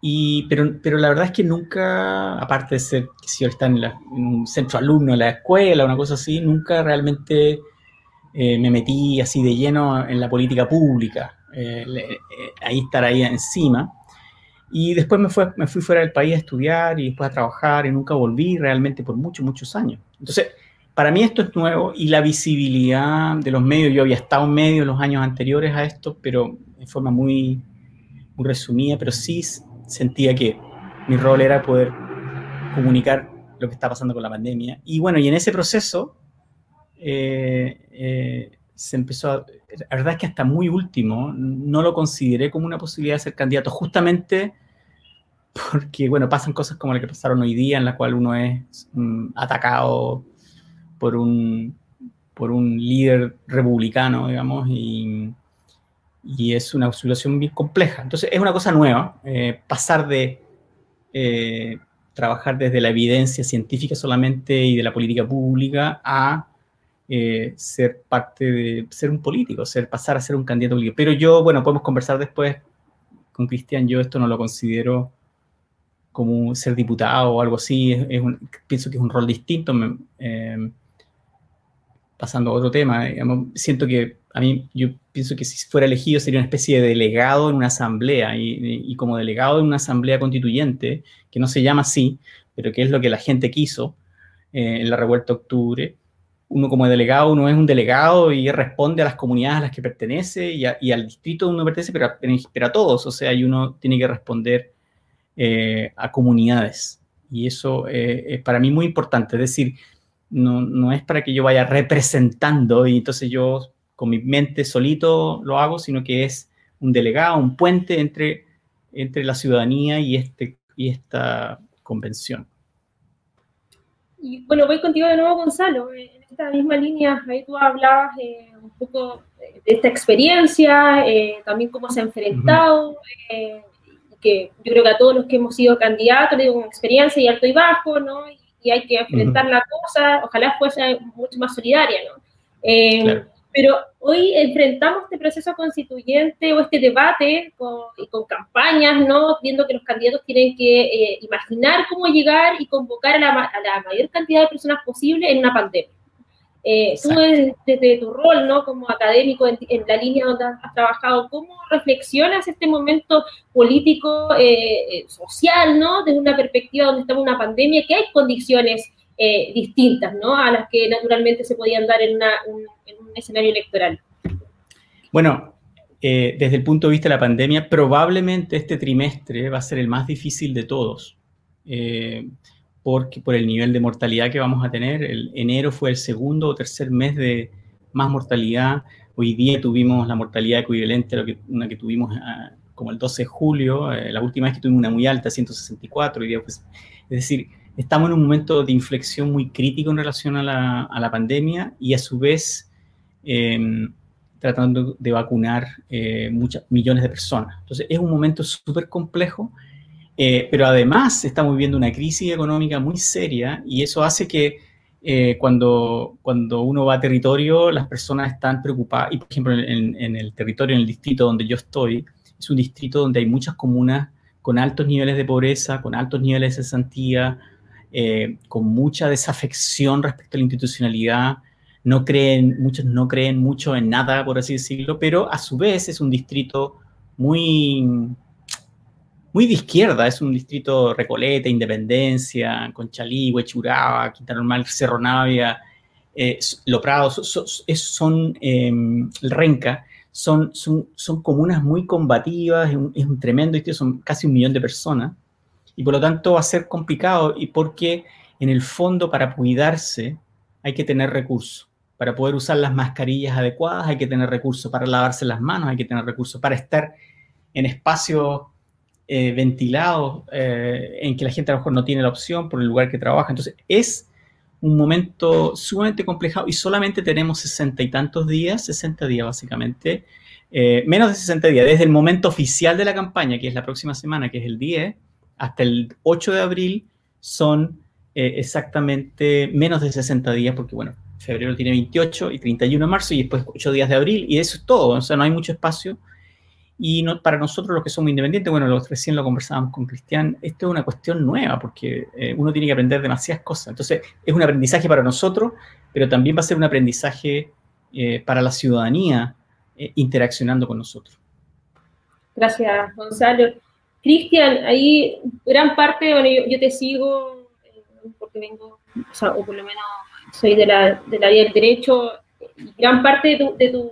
Y, 0.00 0.46
pero, 0.48 0.70
pero 0.82 0.98
la 0.98 1.08
verdad 1.08 1.26
es 1.26 1.32
que 1.32 1.44
nunca, 1.44 2.38
aparte 2.38 2.74
de 2.74 2.78
ser, 2.78 3.08
si 3.26 3.44
está 3.44 3.66
en, 3.66 3.80
la, 3.80 3.98
en, 4.14 4.26
un 4.26 4.46
centro 4.46 4.78
alumno 4.78 5.12
de 5.12 5.18
la 5.18 5.30
escuela, 5.30 5.84
una 5.84 5.96
cosa 5.96 6.14
así, 6.14 6.40
nunca 6.40 6.82
realmente 6.82 7.60
eh, 8.34 8.58
me 8.58 8.70
metí 8.70 9.20
así 9.20 9.42
de 9.42 9.54
lleno 9.54 10.06
en 10.06 10.20
la 10.20 10.28
política 10.28 10.68
pública, 10.68 11.38
eh, 11.54 11.86
eh, 11.88 12.18
ahí 12.60 12.80
estar 12.80 13.02
ahí 13.02 13.22
encima. 13.22 13.92
Y 14.70 14.92
después 14.92 15.20
me, 15.20 15.28
fue, 15.30 15.52
me 15.56 15.66
fui 15.66 15.80
fuera 15.80 16.00
del 16.00 16.12
país 16.12 16.34
a 16.34 16.38
estudiar 16.38 16.98
y 17.00 17.06
después 17.06 17.30
a 17.30 17.32
trabajar 17.32 17.86
y 17.86 17.92
nunca 17.92 18.12
volví 18.12 18.58
realmente 18.58 19.04
por 19.04 19.16
muchos, 19.16 19.44
muchos 19.44 19.74
años. 19.76 20.00
Entonces, 20.18 20.48
para 20.94 21.10
mí 21.10 21.22
esto 21.22 21.42
es 21.42 21.54
nuevo 21.56 21.92
y 21.94 22.08
la 22.08 22.20
visibilidad 22.20 23.36
de 23.36 23.50
los 23.50 23.62
medios, 23.62 23.92
yo 23.92 24.02
había 24.02 24.16
estado 24.16 24.44
en 24.44 24.54
medio 24.54 24.84
los 24.84 25.00
años 25.00 25.22
anteriores 25.22 25.74
a 25.74 25.84
esto, 25.84 26.16
pero 26.20 26.56
en 26.78 26.86
forma 26.86 27.10
muy, 27.10 27.60
muy 28.36 28.46
resumida, 28.46 28.96
pero 28.96 29.10
sí 29.10 29.42
sentía 29.86 30.34
que 30.34 30.56
mi 31.08 31.16
rol 31.16 31.40
era 31.40 31.62
poder 31.62 31.92
comunicar 32.74 33.28
lo 33.58 33.68
que 33.68 33.74
está 33.74 33.88
pasando 33.88 34.14
con 34.14 34.22
la 34.22 34.30
pandemia. 34.30 34.80
Y 34.84 35.00
bueno, 35.00 35.18
y 35.18 35.26
en 35.26 35.34
ese 35.34 35.50
proceso 35.50 36.16
eh, 36.96 37.88
eh, 37.90 38.50
se 38.74 38.96
empezó 38.96 39.32
a, 39.32 39.46
la 39.90 39.96
verdad 39.96 40.12
es 40.12 40.18
que 40.18 40.26
hasta 40.26 40.44
muy 40.44 40.68
último 40.68 41.32
no 41.34 41.82
lo 41.82 41.92
consideré 41.92 42.50
como 42.50 42.66
una 42.66 42.78
posibilidad 42.78 43.16
de 43.16 43.20
ser 43.20 43.34
candidato, 43.34 43.70
justamente 43.70 44.54
porque, 45.72 46.08
bueno, 46.08 46.28
pasan 46.28 46.52
cosas 46.52 46.76
como 46.76 46.92
las 46.92 47.00
que 47.00 47.08
pasaron 47.08 47.40
hoy 47.40 47.54
día, 47.54 47.78
en 47.78 47.84
la 47.84 47.96
cual 47.96 48.14
uno 48.14 48.34
es 48.34 48.88
mm, 48.92 49.28
atacado 49.36 50.24
por 50.98 51.16
un, 51.16 51.76
por 52.34 52.50
un 52.50 52.76
líder 52.78 53.36
republicano, 53.46 54.28
digamos, 54.28 54.68
y, 54.68 55.32
y, 56.24 56.54
es 56.54 56.74
una 56.74 56.92
situación 56.92 57.38
bien 57.38 57.52
compleja. 57.54 58.02
Entonces, 58.02 58.30
es 58.32 58.40
una 58.40 58.52
cosa 58.52 58.72
nueva, 58.72 59.20
eh, 59.24 59.60
pasar 59.66 60.08
de 60.08 60.40
eh, 61.12 61.78
trabajar 62.12 62.58
desde 62.58 62.80
la 62.80 62.88
evidencia 62.90 63.44
científica 63.44 63.94
solamente 63.94 64.64
y 64.64 64.76
de 64.76 64.82
la 64.82 64.92
política 64.92 65.26
pública 65.26 66.00
a 66.04 66.48
eh, 67.08 67.52
ser 67.56 68.02
parte 68.08 68.50
de 68.50 68.86
ser 68.90 69.10
un 69.10 69.20
político, 69.20 69.66
ser, 69.66 69.88
pasar 69.88 70.16
a 70.16 70.20
ser 70.20 70.36
un 70.36 70.44
candidato 70.44 70.76
político. 70.76 70.96
Pero 70.96 71.12
yo, 71.12 71.42
bueno, 71.42 71.62
podemos 71.62 71.82
conversar 71.82 72.18
después 72.18 72.56
con 73.32 73.46
Cristian, 73.46 73.88
yo 73.88 74.00
esto 74.00 74.18
no 74.18 74.26
lo 74.26 74.38
considero 74.38 75.12
como 76.12 76.54
ser 76.54 76.76
diputado 76.76 77.32
o 77.32 77.40
algo 77.42 77.56
así, 77.56 77.96
pienso 78.68 78.88
que 78.88 78.96
es 78.96 79.02
un 79.02 79.10
rol 79.10 79.26
distinto. 79.26 79.74
Pasando 82.16 82.50
a 82.50 82.54
otro 82.54 82.70
tema, 82.70 83.06
siento 83.54 83.86
que 83.86 84.16
a 84.34 84.40
mí, 84.40 84.68
yo 84.74 84.88
pienso 85.12 85.36
que 85.36 85.44
si 85.44 85.66
fuera 85.68 85.86
elegido 85.86 86.18
sería 86.18 86.40
una 86.40 86.46
especie 86.46 86.80
de 86.80 86.88
delegado 86.88 87.50
en 87.50 87.56
una 87.56 87.68
asamblea 87.68 88.36
y, 88.36 88.94
como 88.96 89.16
delegado 89.16 89.60
en 89.60 89.66
una 89.66 89.76
asamblea 89.76 90.18
constituyente, 90.18 91.04
que 91.30 91.38
no 91.38 91.46
se 91.46 91.62
llama 91.62 91.82
así, 91.82 92.18
pero 92.56 92.72
que 92.72 92.82
es 92.82 92.90
lo 92.90 93.00
que 93.00 93.08
la 93.08 93.18
gente 93.18 93.50
quiso 93.50 93.96
eh, 94.52 94.80
en 94.80 94.90
la 94.90 94.96
revuelta 94.96 95.32
de 95.32 95.32
octubre, 95.34 95.96
uno 96.48 96.68
como 96.68 96.86
delegado, 96.88 97.32
uno 97.32 97.48
es 97.48 97.56
un 97.56 97.66
delegado 97.66 98.32
y 98.32 98.50
responde 98.50 99.02
a 99.02 99.06
las 99.06 99.14
comunidades 99.14 99.58
a 99.58 99.60
las 99.62 99.70
que 99.70 99.82
pertenece 99.82 100.52
y, 100.52 100.64
al 100.64 101.06
distrito 101.06 101.46
donde 101.46 101.62
uno 101.62 101.64
pertenece, 101.64 101.92
pero, 102.52 102.66
a 102.66 102.72
todos, 102.72 103.06
o 103.06 103.10
sea, 103.12 103.32
y 103.32 103.44
uno 103.44 103.74
tiene 103.74 103.98
que 103.98 104.06
responder 104.08 104.72
eh, 105.36 105.92
a 105.96 106.10
comunidades. 106.10 107.00
Y 107.30 107.46
eso 107.46 107.88
eh, 107.88 108.34
es 108.34 108.42
para 108.42 108.60
mí 108.60 108.70
muy 108.70 108.86
importante, 108.86 109.36
es 109.36 109.40
decir, 109.40 109.74
no, 110.30 110.60
no, 110.60 110.92
es 110.92 111.02
para 111.02 111.22
que 111.22 111.32
yo 111.32 111.42
vaya 111.44 111.64
representando 111.64 112.86
y 112.86 112.98
entonces 112.98 113.30
yo 113.30 113.60
con 113.94 114.10
mi 114.10 114.18
mente 114.18 114.64
solito 114.64 115.40
lo 115.44 115.58
hago, 115.58 115.78
sino 115.78 116.02
que 116.02 116.24
es 116.24 116.50
un 116.80 116.92
delegado, 116.92 117.38
un 117.38 117.56
puente 117.56 118.00
entre, 118.00 118.44
entre 118.92 119.24
la 119.24 119.34
ciudadanía 119.34 120.00
y, 120.00 120.16
este, 120.16 120.58
y 120.76 120.88
esta 120.88 121.60
convención. 121.82 122.46
Y 124.20 124.44
bueno, 124.46 124.66
voy 124.66 124.80
contigo 124.80 125.06
de 125.06 125.16
nuevo, 125.16 125.36
Gonzalo. 125.36 125.92
En 125.92 126.22
esta 126.22 126.50
misma 126.50 126.76
línea, 126.76 127.22
ahí 127.28 127.44
tú 127.44 127.56
hablabas 127.56 128.16
eh, 128.20 128.50
un 128.60 128.70
poco 128.70 129.22
de 129.38 129.62
esta 129.66 129.88
experiencia, 129.88 131.04
también 131.44 131.70
cómo 131.70 131.88
se 131.90 132.00
ha 132.00 132.04
enfrentado 132.04 132.96
que 134.24 134.50
yo 134.64 134.72
creo 134.72 134.82
que 134.82 134.88
a 134.88 134.98
todos 134.98 135.14
los 135.14 135.26
que 135.26 135.36
hemos 135.36 135.54
sido 135.54 135.78
candidatos, 135.78 136.38
digo, 136.38 136.54
con 136.54 136.64
experiencia 136.64 137.22
y 137.22 137.28
alto 137.28 137.46
y 137.46 137.52
bajo, 137.52 138.00
¿no? 138.00 138.28
Y, 138.28 138.38
hay 138.70 138.86
que 138.86 138.96
enfrentar 138.96 139.46
la 139.46 139.62
cosa, 139.70 140.22
ojalá 140.24 140.56
fuese 140.58 140.98
mucho 141.14 141.38
más 141.38 141.54
solidaria, 141.54 142.00
¿no? 142.08 142.22
Eh, 142.62 143.24
pero 143.52 143.76
hoy 144.00 144.32
enfrentamos 144.34 145.04
este 145.04 145.16
proceso 145.16 145.54
constituyente 145.54 146.52
o 146.52 146.60
este 146.60 146.80
debate 146.80 147.52
con, 147.56 147.82
y 147.96 148.08
con 148.08 148.24
campañas, 148.24 149.06
¿no? 149.06 149.38
Viendo 149.40 149.64
que 149.66 149.74
los 149.74 149.84
candidatos 149.84 150.22
tienen 150.26 150.56
que 150.56 150.80
eh, 150.82 151.18
imaginar 151.20 151.86
cómo 151.88 152.06
llegar 152.06 152.54
y 152.58 152.66
convocar 152.66 153.14
a 153.14 153.18
la, 153.20 153.28
a 153.28 153.60
la 153.60 153.82
mayor 153.82 154.08
cantidad 154.10 154.40
de 154.40 154.48
personas 154.48 154.78
posible 154.84 155.30
en 155.30 155.38
una 155.38 155.54
pandemia. 155.54 155.93
Eh, 156.66 156.94
tú 157.02 157.10
desde, 157.66 157.98
tu 157.98 158.10
rol 158.10 158.48
¿no? 158.48 158.64
como 158.64 158.90
académico 158.90 159.46
en, 159.46 159.58
la 159.86 159.98
línea 159.98 160.24
donde 160.24 160.46
has, 160.46 160.74
trabajado, 160.74 161.28
¿cómo 161.28 161.54
reflexionas 161.70 162.48
este 162.48 162.66
momento 162.66 163.22
político, 163.52 164.28
eh, 164.38 165.04
social, 165.06 165.78
¿no? 165.78 166.02
desde 166.04 166.18
una 166.18 166.34
perspectiva 166.34 166.86
donde 166.86 167.02
estamos 167.02 167.22
en 167.22 167.28
una 167.28 167.38
pandemia, 167.38 167.84
que 167.86 167.94
hay 167.94 168.04
condiciones 168.14 168.90
eh, 169.18 169.52
distintas 169.54 170.14
¿no? 170.14 170.34
a 170.34 170.50
las 170.50 170.68
que 170.70 170.88
naturalmente 170.88 171.44
se 171.44 171.54
podían 171.54 171.86
dar 171.86 172.00
en, 172.00 172.14
un, 172.14 172.64
escenario 173.14 173.50
electoral? 173.50 174.00
Bueno, 175.12 175.52
desde 176.00 176.56
el 176.56 176.64
punto 176.64 176.88
de 176.88 176.92
vista 176.92 177.08
de 177.08 177.14
la 177.14 177.20
pandemia, 177.20 177.68
probablemente 177.68 178.56
este 178.56 178.78
trimestre 178.78 179.50
va 179.50 179.58
a 179.58 179.62
ser 179.62 179.78
el 179.78 179.86
más 179.86 180.06
difícil 180.06 180.52
de 180.54 180.64
todos 180.64 181.16
porque 182.84 183.22
por 183.22 183.34
el 183.34 183.46
nivel 183.46 183.72
de 183.72 183.80
mortalidad 183.80 184.30
que 184.30 184.38
vamos 184.38 184.64
a 184.64 184.70
tener. 184.70 185.02
El 185.02 185.32
enero 185.34 185.72
fue 185.72 185.90
el 185.90 185.96
segundo 185.96 186.48
o 186.48 186.54
tercer 186.54 186.90
mes 186.90 187.16
de 187.16 187.50
más 187.94 188.10
mortalidad. 188.10 188.84
Hoy 189.16 189.34
día 189.34 189.58
tuvimos 189.58 190.06
la 190.06 190.14
mortalidad 190.14 190.60
equivalente 190.60 191.16
a 191.16 191.20
lo 191.20 191.24
que, 191.24 191.38
una 191.48 191.66
que 191.66 191.76
tuvimos 191.76 192.14
ah, 192.22 192.50
como 192.74 192.90
el 192.90 192.98
12 192.98 193.22
de 193.22 193.26
julio, 193.26 193.90
eh, 193.90 194.12
la 194.12 194.20
última 194.20 194.46
vez 194.46 194.56
que 194.56 194.60
tuvimos 194.60 194.80
una 194.80 194.90
muy 194.90 195.06
alta, 195.06 195.30
164. 195.30 196.20
Hoy 196.20 196.28
día, 196.28 196.42
pues, 196.42 196.62
es 197.04 197.08
decir, 197.08 197.48
estamos 197.78 198.10
en 198.10 198.14
un 198.14 198.22
momento 198.22 198.62
de 198.62 198.72
inflexión 198.72 199.32
muy 199.32 199.48
crítico 199.48 199.90
en 199.90 199.96
relación 199.96 200.36
a 200.36 200.42
la, 200.42 200.82
a 200.82 201.00
la 201.00 201.10
pandemia 201.10 201.72
y 201.80 201.94
a 201.94 201.98
su 201.98 202.18
vez 202.18 202.70
em, 203.22 203.94
tratando 204.40 204.94
de 204.98 205.10
vacunar 205.10 205.68
eh, 205.88 206.28
muchas, 206.30 206.64
millones 206.68 207.02
de 207.02 207.08
personas. 207.08 207.56
Entonces 207.60 207.86
es 207.88 207.98
un 207.98 208.10
momento 208.10 208.44
súper 208.44 208.90
complejo 208.90 209.50
eh, 210.16 210.48
pero 210.50 210.66
además 210.66 211.24
estamos 211.24 211.52
viviendo 211.52 211.76
una 211.76 211.92
crisis 211.92 212.32
económica 212.32 212.78
muy 212.78 212.96
seria 212.96 213.62
y 213.66 213.82
eso 213.82 214.02
hace 214.02 214.28
que 214.28 214.58
eh, 215.06 215.36
cuando, 215.38 216.16
cuando 216.22 216.62
uno 216.62 216.86
va 216.86 216.94
a 216.94 217.00
territorio 217.00 217.70
las 217.70 217.88
personas 217.88 218.32
están 218.32 218.62
preocupadas. 218.62 219.12
Y 219.12 219.18
por 219.18 219.26
ejemplo, 219.30 219.52
en, 219.52 220.16
el 220.16 220.32
territorio, 220.32 220.74
en 220.74 220.80
el 220.80 220.86
distrito 220.86 221.26
donde 221.26 221.46
yo 221.46 221.56
estoy, 221.56 222.04
es 222.38 222.50
un 222.50 222.56
distrito 222.56 223.00
donde 223.00 223.20
hay 223.20 223.26
muchas 223.26 223.54
comunas 223.54 224.08
con 224.40 224.58
altos 224.58 224.86
niveles 224.86 225.16
de 225.16 225.24
pobreza, 225.24 225.82
con 225.82 225.94
altos 225.94 226.20
niveles 226.20 226.56
de 226.56 226.62
cesantía, 226.62 227.38
eh, 227.92 228.38
con 228.48 228.66
mucha 228.66 229.08
desafección 229.08 230.02
respecto 230.02 230.36
a 230.36 230.38
la 230.38 230.44
institucionalidad. 230.44 231.38
No 231.82 232.04
creen, 232.04 232.62
muchos 232.62 232.84
no 232.86 233.08
creen 233.08 233.38
mucho 233.38 233.76
en 233.76 233.90
nada, 233.90 234.24
por 234.24 234.38
así 234.38 234.54
decirlo, 234.54 234.98
pero 234.98 235.30
a 235.30 235.38
su 235.38 235.58
vez 235.58 235.88
es 235.88 236.00
un 236.00 236.08
distrito 236.08 236.78
muy 237.18 238.14
muy 239.34 239.48
de 239.48 239.54
izquierda, 239.54 240.06
es 240.06 240.22
un 240.22 240.32
distrito 240.32 240.94
Recoleta, 240.94 241.48
Independencia, 241.48 242.70
Conchalí, 242.72 243.32
Huechuraba, 243.32 244.12
Quinta 244.12 244.32
Normal, 244.32 244.64
Cerro 244.64 244.96
Navia, 244.96 245.60
eh, 246.14 246.38
Loprado, 246.66 247.10
son, 247.10 248.38
em, 248.40 249.10
el 249.22 249.30
Renca, 249.32 249.84
son, 250.12 250.54
son, 250.54 250.88
son, 250.94 251.20
comunas 251.20 251.64
muy 251.64 251.84
combativas, 251.84 252.70
es 252.70 252.76
un, 252.76 253.18
tremendo 253.18 253.54
distrito, 253.54 253.76
son 253.76 253.98
casi 253.98 254.28
un 254.28 254.34
millón 254.34 254.52
de 254.52 254.60
personas, 254.60 255.16
y 255.74 255.82
por 255.82 255.94
lo 255.94 256.00
tanto 256.00 256.34
va 256.34 256.40
a 256.40 256.44
ser 256.44 256.68
complicado, 256.68 257.34
y 257.36 257.48
porque 257.48 258.04
en 258.38 258.50
el 258.50 258.62
fondo 258.62 259.10
para 259.10 259.34
cuidarse 259.34 260.16
hay 260.62 260.74
que 260.74 260.84
tener 260.84 261.10
recursos. 261.10 261.68
Para 261.96 262.14
poder 262.14 262.36
usar 262.36 262.58
las 262.58 262.72
mascarillas 262.72 263.36
adecuadas 263.36 263.88
hay 263.88 263.98
que 263.98 264.06
tener 264.06 264.30
recursos, 264.30 264.70
para 264.70 264.86
lavarse 264.86 265.24
las 265.24 265.40
manos 265.40 265.70
hay 265.70 265.76
que 265.76 265.84
tener 265.86 266.04
recursos, 266.04 266.40
para 266.40 266.54
estar 266.54 266.94
en 267.52 267.66
espacios 267.66 268.53
eh, 269.06 269.32
ventilado 269.32 270.24
eh, 270.32 270.98
en 271.02 271.14
que 271.14 271.26
la 271.26 271.30
gente 271.30 271.52
a 271.52 271.56
lo 271.56 271.60
mejor 271.60 271.74
no 271.74 271.84
tiene 271.84 272.00
la 272.00 272.08
opción 272.08 272.48
por 272.48 272.62
el 272.62 272.68
lugar 272.68 272.90
que 272.90 272.96
trabaja. 272.98 273.32
Entonces, 273.32 273.54
es 273.68 274.08
un 274.62 274.78
momento 274.78 275.54
sumamente 275.56 276.06
complejo 276.06 276.44
y 276.46 276.54
solamente 276.54 277.02
tenemos 277.02 277.38
sesenta 277.40 277.82
y 277.82 277.90
tantos 277.90 278.26
días, 278.26 278.64
60 278.64 279.06
días 279.06 279.26
básicamente, 279.26 280.04
eh, 280.50 280.84
menos 280.86 281.10
de 281.10 281.16
60 281.16 281.48
días, 281.48 281.66
desde 281.66 281.84
el 281.84 281.90
momento 281.90 282.28
oficial 282.28 282.78
de 282.78 282.86
la 282.86 282.94
campaña, 282.94 283.38
que 283.38 283.46
es 283.46 283.52
la 283.52 283.62
próxima 283.62 283.94
semana, 283.94 284.30
que 284.30 284.38
es 284.38 284.46
el 284.46 284.58
10, 284.58 284.96
hasta 285.36 285.62
el 285.62 285.94
8 286.02 286.32
de 286.32 286.40
abril, 286.40 286.86
son 287.20 287.80
exactamente 288.14 289.50
menos 289.52 289.82
de 289.82 289.92
60 289.92 290.32
días, 290.32 290.54
porque 290.54 290.76
bueno, 290.76 290.94
febrero 291.18 291.56
tiene 291.56 291.72
28 291.72 292.30
y 292.30 292.38
31 292.38 292.86
de 292.86 292.90
marzo 292.90 293.12
y 293.12 293.18
después 293.18 293.44
8 293.46 293.72
días 293.72 293.88
de 293.88 293.96
abril, 293.96 294.24
y 294.28 294.38
eso 294.38 294.56
es 294.56 294.64
todo, 294.64 294.88
o 294.88 295.00
sea, 295.02 295.16
no 295.16 295.24
hay 295.24 295.30
mucho 295.30 295.52
espacio 295.52 295.98
y 296.78 297.04
para 297.22 297.38
nosotros 297.38 297.74
los 297.74 297.84
que 297.84 297.90
somos 297.90 298.10
independientes, 298.10 298.50
bueno, 298.50 298.80
recién 298.88 299.14
lo 299.14 299.22
conversábamos 299.22 299.72
con 299.72 299.86
Cristian, 299.86 300.36
esto 300.42 300.66
es 300.66 300.70
una 300.70 300.82
cuestión 300.82 301.24
nueva 301.24 301.58
porque 301.58 302.08
eh, 302.16 302.34
uno 302.36 302.52
tiene 302.52 302.66
que 302.66 302.72
aprender 302.72 303.00
demasiadas 303.00 303.44
cosas. 303.44 303.68
Entonces, 303.68 304.02
es 304.24 304.34
un 304.34 304.42
aprendizaje 304.42 304.88
para 304.88 305.02
nosotros, 305.02 305.52
pero 305.92 306.08
también 306.08 306.36
va 306.36 306.40
a 306.40 306.42
ser 306.42 306.56
un 306.56 306.64
aprendizaje 306.64 307.52
eh, 307.92 308.20
para 308.26 308.42
la 308.42 308.50
ciudadanía 308.50 309.36
eh, 309.76 309.92
interaccionando 309.94 310.66
con 310.66 310.78
nosotros. 310.78 311.16
Gracias, 312.34 312.94
Gonzalo. 312.96 313.54
Cristian, 314.02 314.64
ahí 314.64 315.20
gran 315.46 315.76
parte, 315.76 316.12
bueno, 316.12 316.28
yo, 316.48 316.58
te 316.58 316.70
sigo 316.70 317.48
porque 318.18 318.40
vengo, 318.40 318.80
o, 319.22 319.46
por 319.46 319.54
lo 319.54 319.62
menos 319.62 319.84
soy 320.32 320.56
de 320.56 320.66
la, 320.66 321.00
de 321.06 321.18
la 321.20 321.28
área 321.28 321.44
del 321.44 321.52
derecho, 321.52 322.10
gran 322.76 323.02
parte 323.02 323.38
de 323.56 323.68
tu 323.70 323.90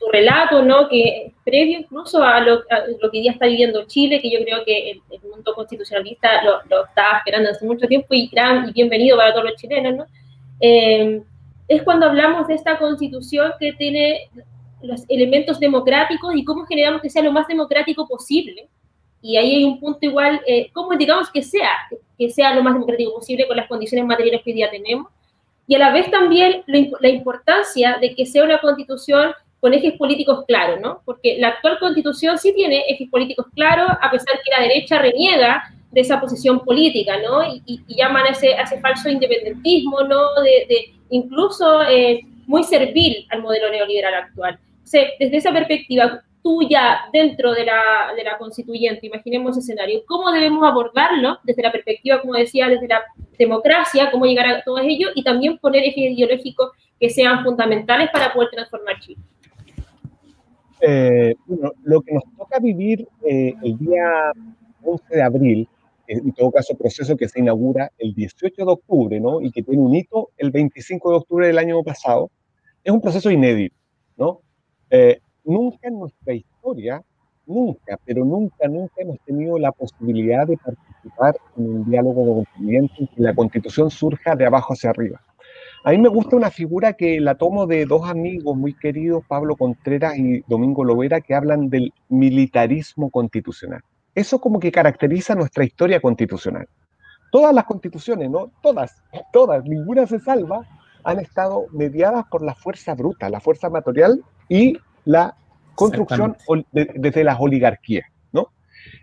tu 0.00 0.10
relato, 0.10 0.62
¿no? 0.62 0.88
Que 0.88 1.32
previo 1.44 1.78
incluso 1.78 2.22
a 2.22 2.40
lo, 2.40 2.62
que 3.12 3.22
ya 3.22 3.32
está 3.32 3.46
viviendo 3.46 3.84
Chile, 3.86 4.20
que 4.20 4.30
yo 4.30 4.42
creo 4.42 4.64
que 4.64 4.92
el, 4.92 5.00
mundo 5.30 5.54
constitucionalista 5.54 6.42
lo, 6.42 6.62
lo, 6.70 6.86
estaba 6.86 7.18
esperando 7.18 7.50
hace 7.50 7.66
mucho 7.66 7.86
tiempo 7.86 8.08
y 8.14 8.28
gran 8.28 8.68
y 8.68 8.72
bienvenido 8.72 9.18
para 9.18 9.32
todos 9.32 9.50
los 9.50 9.56
chilenos, 9.56 9.94
¿no? 9.94 10.06
Eh, 10.60 11.22
es 11.68 11.82
cuando 11.82 12.06
hablamos 12.06 12.48
de 12.48 12.54
esta 12.54 12.78
constitución 12.78 13.52
que 13.60 13.74
tiene 13.74 14.28
los 14.82 15.04
elementos 15.08 15.60
democráticos 15.60 16.34
y 16.34 16.44
cómo 16.44 16.64
generamos 16.64 17.02
que 17.02 17.10
sea 17.10 17.22
lo 17.22 17.30
más 17.30 17.46
democrático 17.46 18.08
posible. 18.08 18.68
Y 19.22 19.36
ahí 19.36 19.56
hay 19.56 19.64
un 19.64 19.78
punto 19.78 19.98
igual, 20.02 20.40
eh, 20.46 20.70
cómo 20.72 20.96
digamos 20.96 21.30
que 21.30 21.42
sea, 21.42 21.70
que 22.18 22.30
sea 22.30 22.54
lo 22.54 22.62
más 22.62 22.72
democrático 22.72 23.14
posible 23.14 23.46
con 23.46 23.56
las 23.56 23.68
condiciones 23.68 24.06
materiales 24.06 24.40
que 24.42 24.50
hoy 24.50 24.54
día 24.54 24.70
tenemos. 24.70 25.12
Y 25.66 25.74
a 25.74 25.78
la 25.78 25.92
vez 25.92 26.10
también 26.10 26.64
la 26.66 27.08
importancia 27.08 27.98
de 28.00 28.14
que 28.14 28.26
sea 28.26 28.44
una 28.44 28.60
constitución 28.60 29.32
con 29.60 29.74
ejes 29.74 29.94
políticos 29.94 30.44
claros, 30.48 30.80
¿no? 30.80 31.02
Porque 31.04 31.36
la 31.38 31.48
actual 31.48 31.78
constitución 31.78 32.38
sí 32.38 32.52
tiene 32.54 32.84
ejes 32.88 33.08
políticos 33.10 33.46
claros, 33.54 33.90
a 34.00 34.10
pesar 34.10 34.40
que 34.42 34.50
la 34.50 34.62
derecha 34.66 34.98
reniega 34.98 35.62
de 35.90 36.00
esa 36.00 36.20
posición 36.20 36.60
política, 36.60 37.18
¿no? 37.18 37.42
Y, 37.66 37.82
llaman 37.88 38.26
a 38.26 38.30
ese, 38.30 38.52
ese, 38.52 38.80
falso 38.80 39.08
independentismo, 39.08 40.02
¿no? 40.02 40.20
De, 40.42 40.94
incluso 41.10 41.82
eh, 41.82 42.20
muy 42.46 42.64
servil 42.64 43.26
al 43.30 43.42
modelo 43.42 43.70
neoliberal 43.70 44.14
actual. 44.14 44.58
O 44.82 44.86
sea, 44.86 45.04
desde 45.18 45.36
esa 45.36 45.52
perspectiva 45.52 46.22
tuya 46.42 47.02
dentro 47.12 47.52
de 47.52 47.64
la, 47.64 48.12
de 48.16 48.24
la 48.24 48.38
constituyente, 48.38 49.06
imaginemos 49.06 49.52
ese 49.52 49.60
escenario, 49.72 50.02
¿cómo 50.06 50.32
debemos 50.32 50.66
abordarlo 50.66 51.38
desde 51.44 51.62
la 51.62 51.72
perspectiva, 51.72 52.20
como 52.20 52.34
decía, 52.34 52.68
desde 52.68 52.88
la 52.88 53.02
democracia, 53.38 54.10
cómo 54.10 54.24
llegar 54.24 54.46
a 54.46 54.62
todo 54.62 54.78
ello 54.78 55.08
y 55.14 55.22
también 55.22 55.58
poner 55.58 55.82
ejes 55.82 56.12
ideológicos 56.12 56.70
que 57.00 57.08
sean 57.08 57.42
fundamentales 57.42 58.10
para 58.12 58.32
poder 58.32 58.50
transformar 58.50 59.00
Chile? 59.00 59.20
Eh, 60.82 61.34
bueno, 61.46 61.72
lo 61.82 62.02
que 62.02 62.12
nos 62.12 62.24
toca 62.36 62.58
vivir 62.58 63.08
eh, 63.26 63.54
el 63.62 63.78
día 63.78 64.32
11 64.82 65.04
de 65.16 65.22
abril, 65.22 65.68
en 66.06 66.32
todo 66.32 66.50
caso 66.50 66.76
proceso 66.76 67.16
que 67.16 67.28
se 67.28 67.40
inaugura 67.40 67.90
el 67.98 68.14
18 68.14 68.64
de 68.64 68.70
octubre, 68.70 69.20
¿no? 69.20 69.40
Y 69.40 69.50
que 69.50 69.62
tiene 69.62 69.82
un 69.82 69.94
hito 69.94 70.30
el 70.36 70.50
25 70.50 71.10
de 71.10 71.16
octubre 71.16 71.46
del 71.46 71.58
año 71.58 71.82
pasado, 71.82 72.30
es 72.82 72.92
un 72.92 73.00
proceso 73.00 73.30
inédito, 73.30 73.76
¿no? 74.16 74.40
Eh, 74.90 75.20
nunca 75.44 75.88
en 75.88 76.00
nuestra 76.00 76.34
historia, 76.34 77.02
nunca, 77.46 77.98
pero 78.04 78.24
nunca, 78.24 78.66
nunca 78.66 78.94
hemos 78.98 79.20
tenido 79.20 79.58
la 79.58 79.70
posibilidad 79.72 80.46
de 80.46 80.56
participar 80.56 81.36
en 81.56 81.68
un 81.68 81.90
diálogo 81.90 82.34
constituyente 82.34 82.94
en 82.98 83.06
que 83.06 83.22
la 83.22 83.34
constitución 83.34 83.90
surja 83.90 84.34
de 84.34 84.46
abajo 84.46 84.72
hacia 84.72 84.90
arriba. 84.90 85.20
A 85.82 85.92
mí 85.92 85.98
me 85.98 86.10
gusta 86.10 86.36
una 86.36 86.50
figura 86.50 86.92
que 86.92 87.20
la 87.20 87.36
tomo 87.36 87.66
de 87.66 87.86
dos 87.86 88.06
amigos 88.08 88.54
muy 88.54 88.74
queridos, 88.74 89.24
Pablo 89.26 89.56
Contreras 89.56 90.18
y 90.18 90.44
Domingo 90.46 90.84
Lovera, 90.84 91.22
que 91.22 91.34
hablan 91.34 91.70
del 91.70 91.94
militarismo 92.10 93.10
constitucional. 93.10 93.80
Eso 94.14 94.40
como 94.40 94.60
que 94.60 94.70
caracteriza 94.70 95.34
nuestra 95.34 95.64
historia 95.64 95.98
constitucional. 96.00 96.68
Todas 97.32 97.54
las 97.54 97.64
constituciones, 97.64 98.28
¿no? 98.28 98.50
Todas, 98.62 99.02
todas, 99.32 99.64
ninguna 99.64 100.06
se 100.06 100.20
salva, 100.20 100.66
han 101.02 101.18
estado 101.18 101.64
mediadas 101.72 102.26
por 102.30 102.42
la 102.42 102.54
fuerza 102.54 102.94
bruta, 102.94 103.30
la 103.30 103.40
fuerza 103.40 103.70
material 103.70 104.22
y 104.50 104.76
la 105.06 105.34
construcción 105.74 106.36
desde 106.72 107.24
las 107.24 107.40
oligarquías, 107.40 108.04
¿no? 108.32 108.48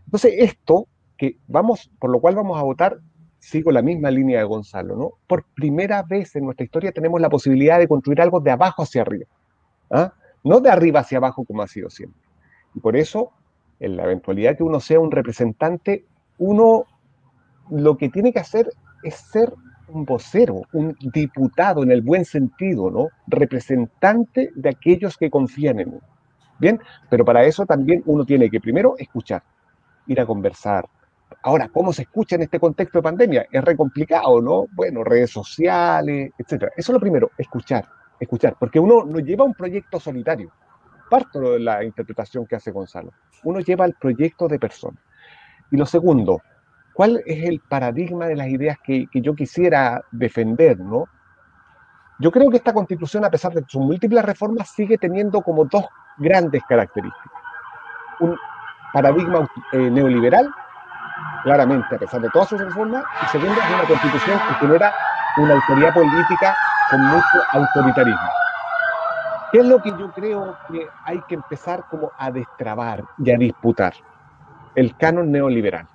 Entonces, 0.06 0.36
esto 0.38 0.88
que 1.18 1.38
vamos, 1.48 1.90
por 1.98 2.12
lo 2.12 2.20
cual 2.20 2.36
vamos 2.36 2.60
a 2.60 2.64
votar 2.64 3.00
sigo 3.40 3.72
la 3.72 3.82
misma 3.82 4.12
línea 4.12 4.40
de 4.40 4.46
Gonzalo, 4.46 4.96
¿no? 4.96 5.12
Por 5.28 5.44
primera 5.56 6.04
vez 6.04 6.36
en 6.36 6.46
nuestra 6.46 6.66
historia 6.66 6.92
tenemos 6.92 7.22
la 7.22 7.30
posibilidad 7.30 7.80
de 7.80 7.88
construir 7.88 8.22
algo 8.22 8.40
de 8.40 8.52
abajo 8.52 8.84
hacia 8.84 9.02
arriba, 9.02 9.26
¿ah? 9.92 10.14
no 10.44 10.60
de 10.60 10.70
arriba 10.70 11.02
hacia 11.02 11.18
abajo 11.18 11.46
como 11.46 11.62
ha 11.62 11.68
sido 11.68 11.90
siempre. 11.90 12.22
Y 12.76 12.80
por 12.80 12.96
eso, 12.96 13.32
en 13.80 13.98
la 13.98 14.04
eventualidad 14.04 14.58
que 14.58 14.64
uno 14.64 14.80
sea 14.80 15.00
un 15.00 15.12
representante, 15.12 16.06
uno 16.38 16.86
lo 17.70 17.98
que 17.98 18.10
tiene 18.10 18.32
que 18.32 18.40
hacer 18.40 18.70
es 19.04 19.16
ser 19.16 19.54
un 19.88 20.06
vocero, 20.06 20.64
un 20.74 20.96
diputado 21.14 21.84
en 21.84 21.92
el 21.92 22.02
buen 22.02 22.26
sentido, 22.26 22.92
¿no? 22.92 23.10
Representante 23.28 24.52
de 24.56 24.70
aquellos 24.70 25.18
que 25.18 25.30
confían 25.30 25.80
en 25.80 25.90
uno. 25.90 26.02
Bien, 26.60 26.80
pero 27.10 27.24
para 27.24 27.44
eso 27.46 27.66
también 27.66 28.02
uno 28.06 28.26
tiene 28.26 28.50
que 28.50 28.60
primero 28.60 28.96
escuchar, 28.98 29.44
ir 30.08 30.20
a 30.20 30.26
conversar, 30.26 30.88
Ahora, 31.44 31.70
¿cómo 31.70 31.94
se 31.94 32.04
escucha 32.04 32.36
en 32.36 32.44
este 32.44 32.60
contexto 32.60 33.00
de 33.00 33.04
pandemia? 33.04 33.46
Es 33.52 33.64
re 33.64 33.76
complicado, 33.76 34.42
¿no? 34.42 34.68
Bueno, 34.72 35.04
redes 35.04 35.32
sociales, 35.32 36.32
etcétera. 36.38 36.72
Eso 36.76 36.92
es 36.92 36.94
lo 36.94 37.00
primero, 37.00 37.32
escuchar, 37.38 37.88
escuchar, 38.20 38.56
porque 38.60 38.80
uno 38.80 39.06
no 39.06 39.20
lleva 39.20 39.46
un 39.46 39.54
proyecto 39.54 40.00
solitario. 40.00 40.52
Parto 41.10 41.40
de 41.40 41.60
la 41.60 41.84
interpretación 41.84 42.46
que 42.46 42.56
hace 42.56 42.72
Gonzalo. 42.72 43.12
Uno 43.44 43.60
lleva 43.60 43.86
el 43.86 43.94
proyecto 43.94 44.48
de 44.48 44.60
persona. 44.60 44.98
Y 45.72 45.78
lo 45.78 45.86
segundo, 45.86 46.42
¿cuál 46.94 47.22
es 47.26 47.46
el 47.46 47.60
paradigma 47.62 48.28
de 48.28 48.36
las 48.36 48.48
ideas 48.48 48.78
que, 48.84 49.08
que 49.08 49.22
yo 49.22 49.36
quisiera 49.36 50.04
defender, 50.12 50.80
¿no? 50.80 51.06
Yo 52.20 52.32
creo 52.32 52.50
que 52.50 52.58
esta 52.58 52.74
constitución, 52.74 53.24
a 53.26 53.30
pesar 53.30 53.54
de 53.54 53.64
sus 53.68 53.82
múltiples 53.82 54.26
reformas, 54.26 54.70
sigue 54.72 54.98
teniendo 54.98 55.42
como 55.42 55.66
dos 55.66 55.86
grandes 56.18 56.64
características. 56.68 57.32
Un 58.20 58.36
paradigma 58.92 59.48
eh, 59.72 59.90
neoliberal 59.92 60.50
claramente, 61.48 61.96
a 61.96 61.98
pesar 61.98 62.20
de 62.20 62.30
todas 62.30 62.50
sus 62.50 62.60
reformas, 62.60 63.06
y 63.24 63.26
segundo, 63.28 63.56
una 63.74 63.88
constitución 63.88 64.38
que 64.50 64.54
genera 64.56 64.94
una 65.38 65.54
autoridad 65.54 65.94
política 65.94 66.58
con 66.92 67.02
mucho 67.06 67.38
autoritarismo. 67.54 68.30
¿Qué 69.54 69.60
es 69.60 69.66
lo 69.66 69.82
que 69.82 69.92
yo 69.92 70.12
creo 70.12 70.58
que 70.70 70.86
hay 71.06 71.22
que 71.30 71.36
empezar 71.36 71.86
como 71.90 72.12
a 72.18 72.32
destrabar 72.32 73.02
y 73.24 73.32
a 73.32 73.38
disputar? 73.38 73.94
El 74.76 74.98
canon 74.98 75.32
neoliberal. 75.32 75.88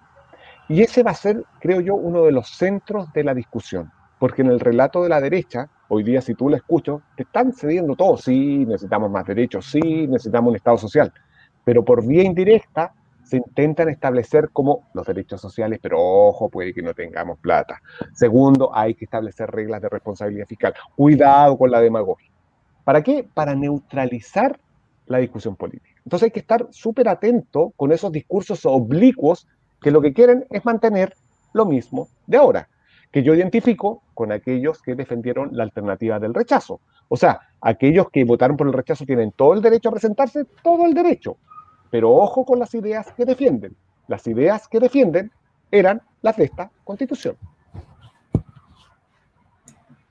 Y 0.68 0.80
ese 0.80 1.02
va 1.02 1.10
a 1.10 1.14
ser, 1.14 1.44
creo 1.60 1.82
yo, 1.82 1.96
uno 1.96 2.22
de 2.22 2.32
los 2.32 2.48
centros 2.48 3.12
de 3.12 3.22
la 3.22 3.34
discusión, 3.34 3.92
porque 4.18 4.40
en 4.40 4.48
el 4.48 4.58
relato 4.58 5.02
de 5.02 5.10
la 5.10 5.20
derecha, 5.20 5.68
hoy 5.88 6.02
día 6.02 6.22
si 6.22 6.34
tú 6.34 6.48
lo 6.48 6.56
escuchas, 6.56 6.96
te 7.14 7.24
están 7.24 7.52
cediendo 7.52 7.94
todo, 7.94 8.16
sí, 8.16 8.64
necesitamos 8.64 9.10
más 9.10 9.26
derechos, 9.26 9.66
sí, 9.66 10.06
necesitamos 10.06 10.48
un 10.48 10.56
Estado 10.56 10.78
social, 10.78 11.12
pero 11.62 11.84
por 11.84 12.06
vía 12.06 12.22
indirecta 12.22 12.94
se 13.24 13.36
intentan 13.36 13.88
establecer 13.88 14.50
como 14.52 14.88
los 14.94 15.06
derechos 15.06 15.40
sociales, 15.40 15.78
pero 15.82 15.98
ojo, 16.00 16.48
puede 16.48 16.74
que 16.74 16.82
no 16.82 16.94
tengamos 16.94 17.38
plata. 17.38 17.80
Segundo, 18.12 18.70
hay 18.74 18.94
que 18.94 19.04
establecer 19.04 19.50
reglas 19.50 19.80
de 19.82 19.88
responsabilidad 19.88 20.46
fiscal. 20.46 20.74
Cuidado 20.96 21.56
con 21.56 21.70
la 21.70 21.80
demagogia. 21.80 22.30
¿Para 22.84 23.02
qué? 23.02 23.26
Para 23.32 23.54
neutralizar 23.54 24.58
la 25.06 25.18
discusión 25.18 25.56
política. 25.56 26.00
Entonces 26.04 26.24
hay 26.24 26.30
que 26.30 26.40
estar 26.40 26.66
súper 26.70 27.08
atento 27.08 27.72
con 27.76 27.92
esos 27.92 28.10
discursos 28.10 28.66
oblicuos 28.66 29.46
que 29.80 29.90
lo 29.90 30.00
que 30.00 30.12
quieren 30.12 30.46
es 30.50 30.64
mantener 30.64 31.14
lo 31.52 31.66
mismo 31.66 32.08
de 32.26 32.38
ahora, 32.38 32.68
que 33.10 33.22
yo 33.22 33.34
identifico 33.34 34.02
con 34.14 34.32
aquellos 34.32 34.80
que 34.82 34.94
defendieron 34.94 35.50
la 35.52 35.64
alternativa 35.64 36.18
del 36.18 36.34
rechazo. 36.34 36.80
O 37.08 37.16
sea, 37.16 37.40
aquellos 37.60 38.10
que 38.10 38.24
votaron 38.24 38.56
por 38.56 38.66
el 38.66 38.72
rechazo 38.72 39.04
tienen 39.04 39.32
todo 39.32 39.54
el 39.54 39.62
derecho 39.62 39.90
a 39.90 39.92
presentarse, 39.92 40.44
todo 40.62 40.86
el 40.86 40.94
derecho. 40.94 41.36
Pero 41.92 42.10
ojo 42.10 42.46
con 42.46 42.58
las 42.58 42.74
ideas 42.74 43.12
que 43.12 43.26
defienden. 43.26 43.76
Las 44.08 44.26
ideas 44.26 44.66
que 44.66 44.80
defienden 44.80 45.30
eran 45.70 46.00
las 46.22 46.38
de 46.38 46.44
esta 46.44 46.70
constitución. 46.84 47.36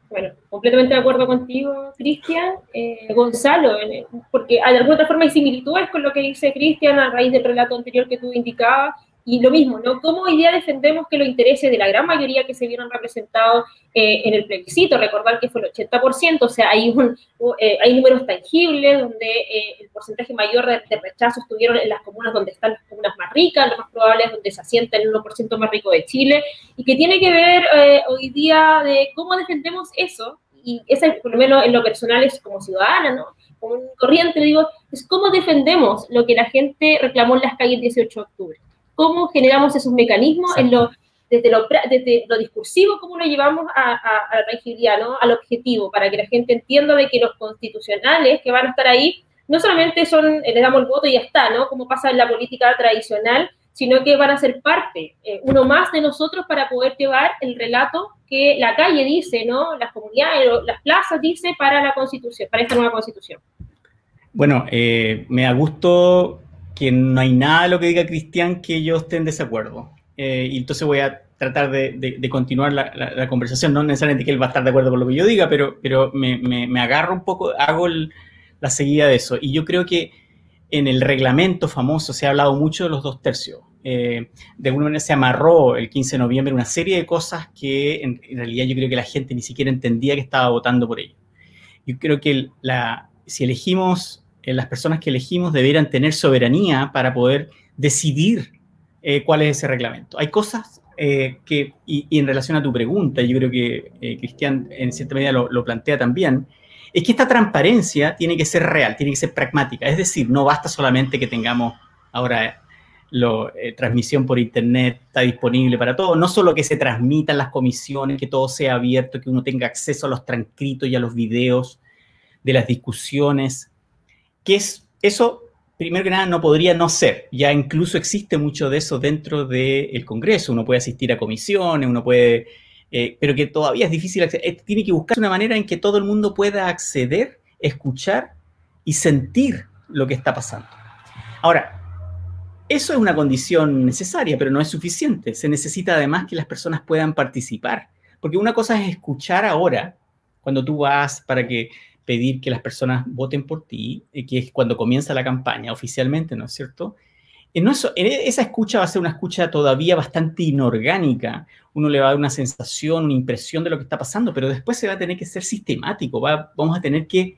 Bueno, 0.07 0.33
completamente 0.51 0.93
de 0.93 0.99
acuerdo 0.99 1.25
contigo, 1.25 1.91
Cristian. 1.97 2.57
Eh, 2.71 3.11
Gonzalo, 3.15 3.77
porque 4.29 4.55
de 4.55 4.61
alguna 4.61 4.93
otra 4.93 5.07
forma 5.07 5.23
hay 5.23 5.31
similitudes 5.31 5.89
con 5.89 6.03
lo 6.03 6.13
que 6.13 6.19
dice 6.19 6.53
Cristian 6.53 6.99
a 6.99 7.09
raíz 7.09 7.31
del 7.31 7.43
relato 7.43 7.75
anterior 7.75 8.07
que 8.07 8.19
tú 8.19 8.31
indicabas, 8.31 8.93
y 9.23 9.39
lo 9.39 9.51
mismo, 9.51 9.79
¿no? 9.79 10.01
¿Cómo 10.01 10.23
hoy 10.23 10.37
día 10.37 10.51
defendemos 10.51 11.05
que 11.09 11.17
los 11.17 11.27
intereses 11.27 11.69
de 11.69 11.77
la 11.77 11.87
gran 11.87 12.05
mayoría 12.05 12.45
que 12.45 12.53
se 12.53 12.67
vieron 12.67 12.89
representados 12.89 13.65
eh, 13.93 14.21
en 14.25 14.33
el 14.33 14.45
plebiscito, 14.45 14.97
recordar 14.97 15.39
que 15.39 15.49
fue 15.49 15.61
el 15.61 15.71
80%, 15.71 16.37
o 16.41 16.49
sea, 16.49 16.69
hay, 16.69 16.89
un, 16.89 17.17
eh, 17.59 17.77
hay 17.83 17.93
números 17.93 18.25
tangibles 18.25 18.99
donde 18.99 19.27
eh, 19.27 19.75
el 19.79 19.89
porcentaje 19.89 20.33
mayor 20.33 20.65
de, 20.65 20.81
rechazo 21.01 21.41
estuvieron 21.41 21.77
en 21.77 21.89
las 21.89 22.01
comunas 22.01 22.33
donde 22.33 22.51
están 22.51 22.71
las 22.71 22.83
comunas 22.89 23.13
más 23.17 23.31
ricas, 23.33 23.69
lo 23.69 23.77
más 23.77 23.91
probable 23.91 24.23
es 24.25 24.31
donde 24.31 24.51
se 24.51 24.61
asienta 24.61 24.97
el 24.97 25.11
1% 25.11 25.57
más 25.57 25.69
rico 25.69 25.91
de 25.91 26.05
Chile, 26.05 26.43
y 26.75 26.83
que 26.83 26.95
tiene 26.95 27.19
que 27.19 27.31
ver 27.31 27.63
hoy 28.07 28.29
día 28.29 28.81
de 28.83 29.09
cómo 29.15 29.35
defendemos 29.35 29.89
eso, 29.95 30.39
y 30.63 30.81
esa, 30.87 31.13
por 31.21 31.31
lo 31.31 31.37
menos 31.37 31.65
en 31.65 31.73
lo 31.73 31.83
personal 31.83 32.23
es 32.23 32.39
como 32.39 32.61
ciudadana, 32.61 33.15
¿no? 33.15 33.25
Como 33.59 33.75
un 33.75 33.87
corriente, 33.97 34.39
digo, 34.39 34.67
es 34.91 35.07
cómo 35.07 35.29
defendemos 35.29 36.07
lo 36.09 36.25
que 36.25 36.35
la 36.35 36.45
gente 36.45 36.99
reclamó 37.01 37.35
en 37.35 37.41
las 37.41 37.57
calles 37.57 37.75
el 37.75 37.81
18 37.81 38.19
de 38.19 38.23
octubre 38.23 38.59
cómo 38.95 39.27
generamos 39.29 39.75
esos 39.75 39.91
mecanismos 39.93 40.55
en 40.57 40.71
lo, 40.71 40.89
desde, 41.29 41.49
lo, 41.49 41.67
desde 41.89 42.25
lo 42.27 42.37
discursivo, 42.37 42.99
cómo 42.99 43.17
lo 43.17 43.25
llevamos 43.25 43.65
a, 43.75 43.93
a, 43.93 44.35
la 44.35 44.45
tranquilidad, 44.45 44.99
¿no? 44.99 45.17
al 45.19 45.31
objetivo, 45.31 45.89
para 45.89 46.09
que 46.09 46.17
la 46.17 46.27
gente 46.27 46.53
entienda 46.53 46.95
de 46.95 47.07
que 47.09 47.19
los 47.19 47.33
constitucionales 47.35 48.41
que 48.43 48.51
van 48.51 48.67
a 48.67 48.69
estar 48.71 48.87
ahí 48.87 49.23
no 49.47 49.59
solamente 49.59 50.05
son, 50.05 50.43
eh, 50.45 50.53
les 50.53 50.61
damos 50.61 50.81
el 50.81 50.87
voto 50.87 51.07
y 51.07 51.13
ya 51.13 51.19
está, 51.19 51.49
¿no? 51.49 51.67
como 51.67 51.87
pasa 51.87 52.09
en 52.09 52.17
la 52.17 52.27
política 52.27 52.75
tradicional, 52.77 53.49
sino 53.73 54.03
que 54.03 54.17
van 54.17 54.29
a 54.29 54.37
ser 54.37 54.61
parte, 54.61 55.15
eh, 55.23 55.39
uno 55.43 55.63
más 55.63 55.91
de 55.91 56.01
nosotros 56.01 56.45
para 56.47 56.69
poder 56.69 56.95
llevar 56.97 57.31
el 57.41 57.55
relato 57.57 58.09
que 58.27 58.57
la 58.59 58.75
calle 58.75 59.03
dice, 59.03 59.45
¿no? 59.45 59.77
Las 59.77 59.91
comunidades, 59.91 60.47
las 60.65 60.81
plazas 60.81 61.21
dice 61.21 61.53
para 61.57 61.81
la 61.83 61.93
constitución, 61.93 62.47
para 62.51 62.63
esta 62.63 62.75
nueva 62.75 62.91
constitución. 62.91 63.41
Bueno, 64.33 64.65
eh, 64.71 65.25
me 65.29 65.43
da 65.43 65.53
gusto 65.53 66.41
que 66.75 66.91
no 66.91 67.19
hay 67.19 67.33
nada 67.33 67.63
de 67.63 67.69
lo 67.69 67.79
que 67.79 67.87
diga 67.87 68.05
Cristian 68.05 68.61
que 68.61 68.83
yo 68.83 68.97
esté 68.97 69.17
en 69.17 69.25
desacuerdo. 69.25 69.91
Eh, 70.17 70.49
y 70.51 70.57
entonces 70.57 70.85
voy 70.85 70.99
a 70.99 71.23
tratar 71.37 71.71
de, 71.71 72.29
continuar 72.29 72.71
la, 72.73 73.27
conversación. 73.27 73.73
No 73.73 73.83
necesariamente 73.83 74.25
que 74.25 74.31
él 74.31 74.41
va 74.41 74.45
a 74.45 74.49
estar 74.49 74.63
de 74.63 74.69
acuerdo 74.69 74.91
con 74.91 74.99
lo 74.99 75.07
que 75.07 75.15
yo 75.15 75.25
diga, 75.25 75.49
pero, 75.49 75.79
pero 75.81 76.11
me, 76.13 76.79
agarro 76.79 77.13
un 77.13 77.23
poco, 77.23 77.51
hago 77.57 77.87
la 77.87 78.69
seguida 78.69 79.07
de 79.07 79.15
eso. 79.15 79.37
Y 79.41 79.51
yo 79.51 79.65
creo 79.65 79.85
que 79.85 80.11
en 80.69 80.87
el 80.87 81.01
reglamento 81.01 81.67
famoso 81.67 82.13
se 82.13 82.25
ha 82.25 82.29
hablado 82.29 82.55
mucho 82.55 82.83
de 82.83 82.91
los 82.91 83.03
dos 83.03 83.21
tercios. 83.21 83.61
Eh, 83.83 84.29
de 84.57 84.69
alguna 84.69 84.85
manera 84.85 84.99
se 84.99 85.13
amarró 85.13 85.75
el 85.75 85.89
15 85.89 86.11
de 86.11 86.19
noviembre 86.19 86.53
una 86.53 86.65
serie 86.65 86.97
de 86.97 87.07
cosas 87.07 87.49
que 87.59 88.03
en, 88.03 88.21
realidad 88.37 88.65
yo 88.65 88.75
creo 88.75 88.89
que 88.89 88.95
la 88.95 89.03
gente 89.03 89.33
ni 89.33 89.41
siquiera 89.41 89.71
entendía 89.71 90.13
que 90.13 90.21
estaba 90.21 90.49
votando 90.49 90.87
por 90.87 90.99
ello. 90.99 91.15
Yo 91.87 91.97
creo 91.97 92.21
que 92.21 92.49
la, 92.61 93.09
si 93.25 93.43
elegimos, 93.43 94.20
las 94.43 94.67
personas 94.67 94.99
que 94.99 95.09
elegimos 95.09 95.53
deberían 95.53 95.89
tener 95.89 96.13
soberanía 96.13 96.91
para 96.93 97.13
poder 97.13 97.49
decidir 97.77 98.61
eh, 99.01 99.23
cuál 99.23 99.41
es 99.41 99.57
ese 99.57 99.67
reglamento. 99.67 100.19
Hay 100.19 100.27
cosas 100.29 100.81
eh, 100.97 101.39
que, 101.45 101.73
y, 101.85 102.07
en 102.11 102.27
relación 102.27 102.57
a 102.57 102.63
tu 102.63 102.71
pregunta, 102.71 103.21
yo 103.21 103.37
creo 103.37 103.49
que 103.49 103.91
eh, 103.99 104.17
Cristian 104.17 104.67
en 104.71 104.91
cierta 104.91 105.15
medida 105.15 105.31
lo, 105.31 105.63
plantea 105.63 105.97
también, 105.97 106.45
es 106.93 107.03
que 107.03 107.11
esta 107.11 107.27
transparencia 107.27 108.15
tiene 108.15 108.37
que 108.37 108.45
ser 108.45 108.63
real, 108.63 108.95
tiene 108.95 109.13
que 109.13 109.17
ser 109.17 109.33
pragmática. 109.33 109.87
Es 109.87 109.97
decir, 109.97 110.29
no 110.29 110.43
basta 110.43 110.69
solamente 110.69 111.19
que 111.19 111.27
tengamos 111.27 111.73
ahora 112.11 112.61
la 113.09 113.51
transmisión 113.75 114.25
por 114.25 114.39
internet, 114.39 115.01
está 115.07 115.21
disponible 115.21 115.77
para 115.77 115.95
todos, 115.95 116.17
no 116.17 116.27
solo 116.27 116.53
que 116.53 116.63
se 116.63 116.77
transmitan 116.77 117.37
las 117.37 117.49
comisiones, 117.49 118.17
que 118.17 118.27
todo 118.27 118.47
sea 118.47 118.75
abierto, 118.75 119.19
que 119.19 119.29
uno 119.29 119.43
tenga 119.43 119.67
acceso 119.67 120.05
a 120.05 120.09
los 120.09 120.25
transcritos 120.25 120.87
y 120.87 120.95
a 120.95 120.99
los 120.99 121.13
videos 121.13 121.79
de 122.43 122.53
las 122.53 122.67
discusiones, 122.67 123.70
que 124.43 124.55
es 124.55 124.87
eso 125.01 125.51
primero 125.81 126.03
que 126.03 126.11
nada, 126.11 126.27
no 126.27 126.39
podría 126.41 126.75
no 126.75 126.89
ser. 126.89 127.27
Ya 127.31 127.51
incluso 127.51 127.97
existe 127.97 128.37
mucho 128.37 128.69
de 128.69 128.77
eso 128.77 128.99
dentro 128.99 129.45
del 129.45 130.05
Congreso. 130.05 130.53
Uno 130.53 130.63
puede 130.63 130.77
asistir 130.77 131.11
a 131.11 131.17
comisiones, 131.17 131.89
uno 131.89 132.03
puede... 132.03 132.45
Eh, 132.91 133.17
pero 133.19 133.33
que 133.33 133.47
todavía 133.47 133.85
es 133.85 133.91
difícil 133.91 134.21
acceder. 134.21 134.61
Tiene 134.63 134.83
que 134.83 134.91
buscar 134.91 135.17
una 135.17 135.29
manera 135.29 135.57
en 135.57 135.65
que 135.65 135.77
todo 135.77 135.97
el 135.97 136.03
mundo 136.03 136.35
pueda 136.35 136.67
acceder, 136.67 137.39
escuchar 137.59 138.33
y 138.85 138.93
sentir 138.93 139.65
lo 139.87 140.05
que 140.05 140.13
está 140.13 140.35
pasando. 140.35 140.67
Ahora, 141.41 141.81
eso 142.69 142.93
es 142.93 142.99
una 142.99 143.15
condición 143.15 143.83
necesaria, 143.83 144.37
pero 144.37 144.51
no 144.51 144.61
es 144.61 144.67
suficiente. 144.67 145.33
Se 145.33 145.49
necesita 145.49 145.95
además 145.95 146.27
que 146.29 146.35
las 146.35 146.45
personas 146.45 146.81
puedan 146.81 147.15
participar. 147.15 147.89
Porque 148.19 148.37
una 148.37 148.53
cosa 148.53 148.79
es 148.79 148.87
escuchar 148.87 149.45
ahora, 149.45 149.97
cuando 150.41 150.63
tú 150.63 150.77
vas 150.77 151.21
para 151.21 151.47
que 151.47 151.71
pedir 152.11 152.41
que 152.41 152.49
las 152.49 152.61
personas 152.61 153.05
voten 153.07 153.47
por 153.47 153.65
ti, 153.65 154.03
eh, 154.11 154.25
que 154.25 154.37
es 154.37 154.51
cuando 154.51 154.75
comienza 154.75 155.13
la 155.13 155.23
campaña 155.23 155.71
oficialmente, 155.71 156.35
¿no 156.35 156.43
es 156.43 156.51
cierto? 156.51 156.97
En 157.53 157.69
eso, 157.69 157.93
esa 157.95 158.41
escucha 158.41 158.79
va 158.79 158.83
a 158.83 158.87
ser 158.87 158.99
una 158.99 159.11
escucha 159.11 159.49
todavía 159.49 159.95
bastante 159.95 160.43
inorgánica. 160.43 161.47
Uno 161.73 161.87
le 161.87 162.01
va 162.01 162.07
a 162.07 162.09
dar 162.09 162.17
una 162.17 162.29
sensación, 162.29 163.05
una 163.05 163.13
impresión 163.13 163.63
de 163.63 163.69
lo 163.69 163.77
que 163.77 163.83
está 163.83 163.97
pasando, 163.97 164.33
pero 164.33 164.49
después 164.49 164.77
se 164.77 164.87
va 164.87 164.93
a 164.93 164.97
tener 164.97 165.17
que 165.17 165.25
ser 165.25 165.41
sistemático. 165.41 166.19
Va, 166.19 166.51
vamos 166.57 166.77
a 166.77 166.81
tener 166.81 167.07
que, 167.07 167.37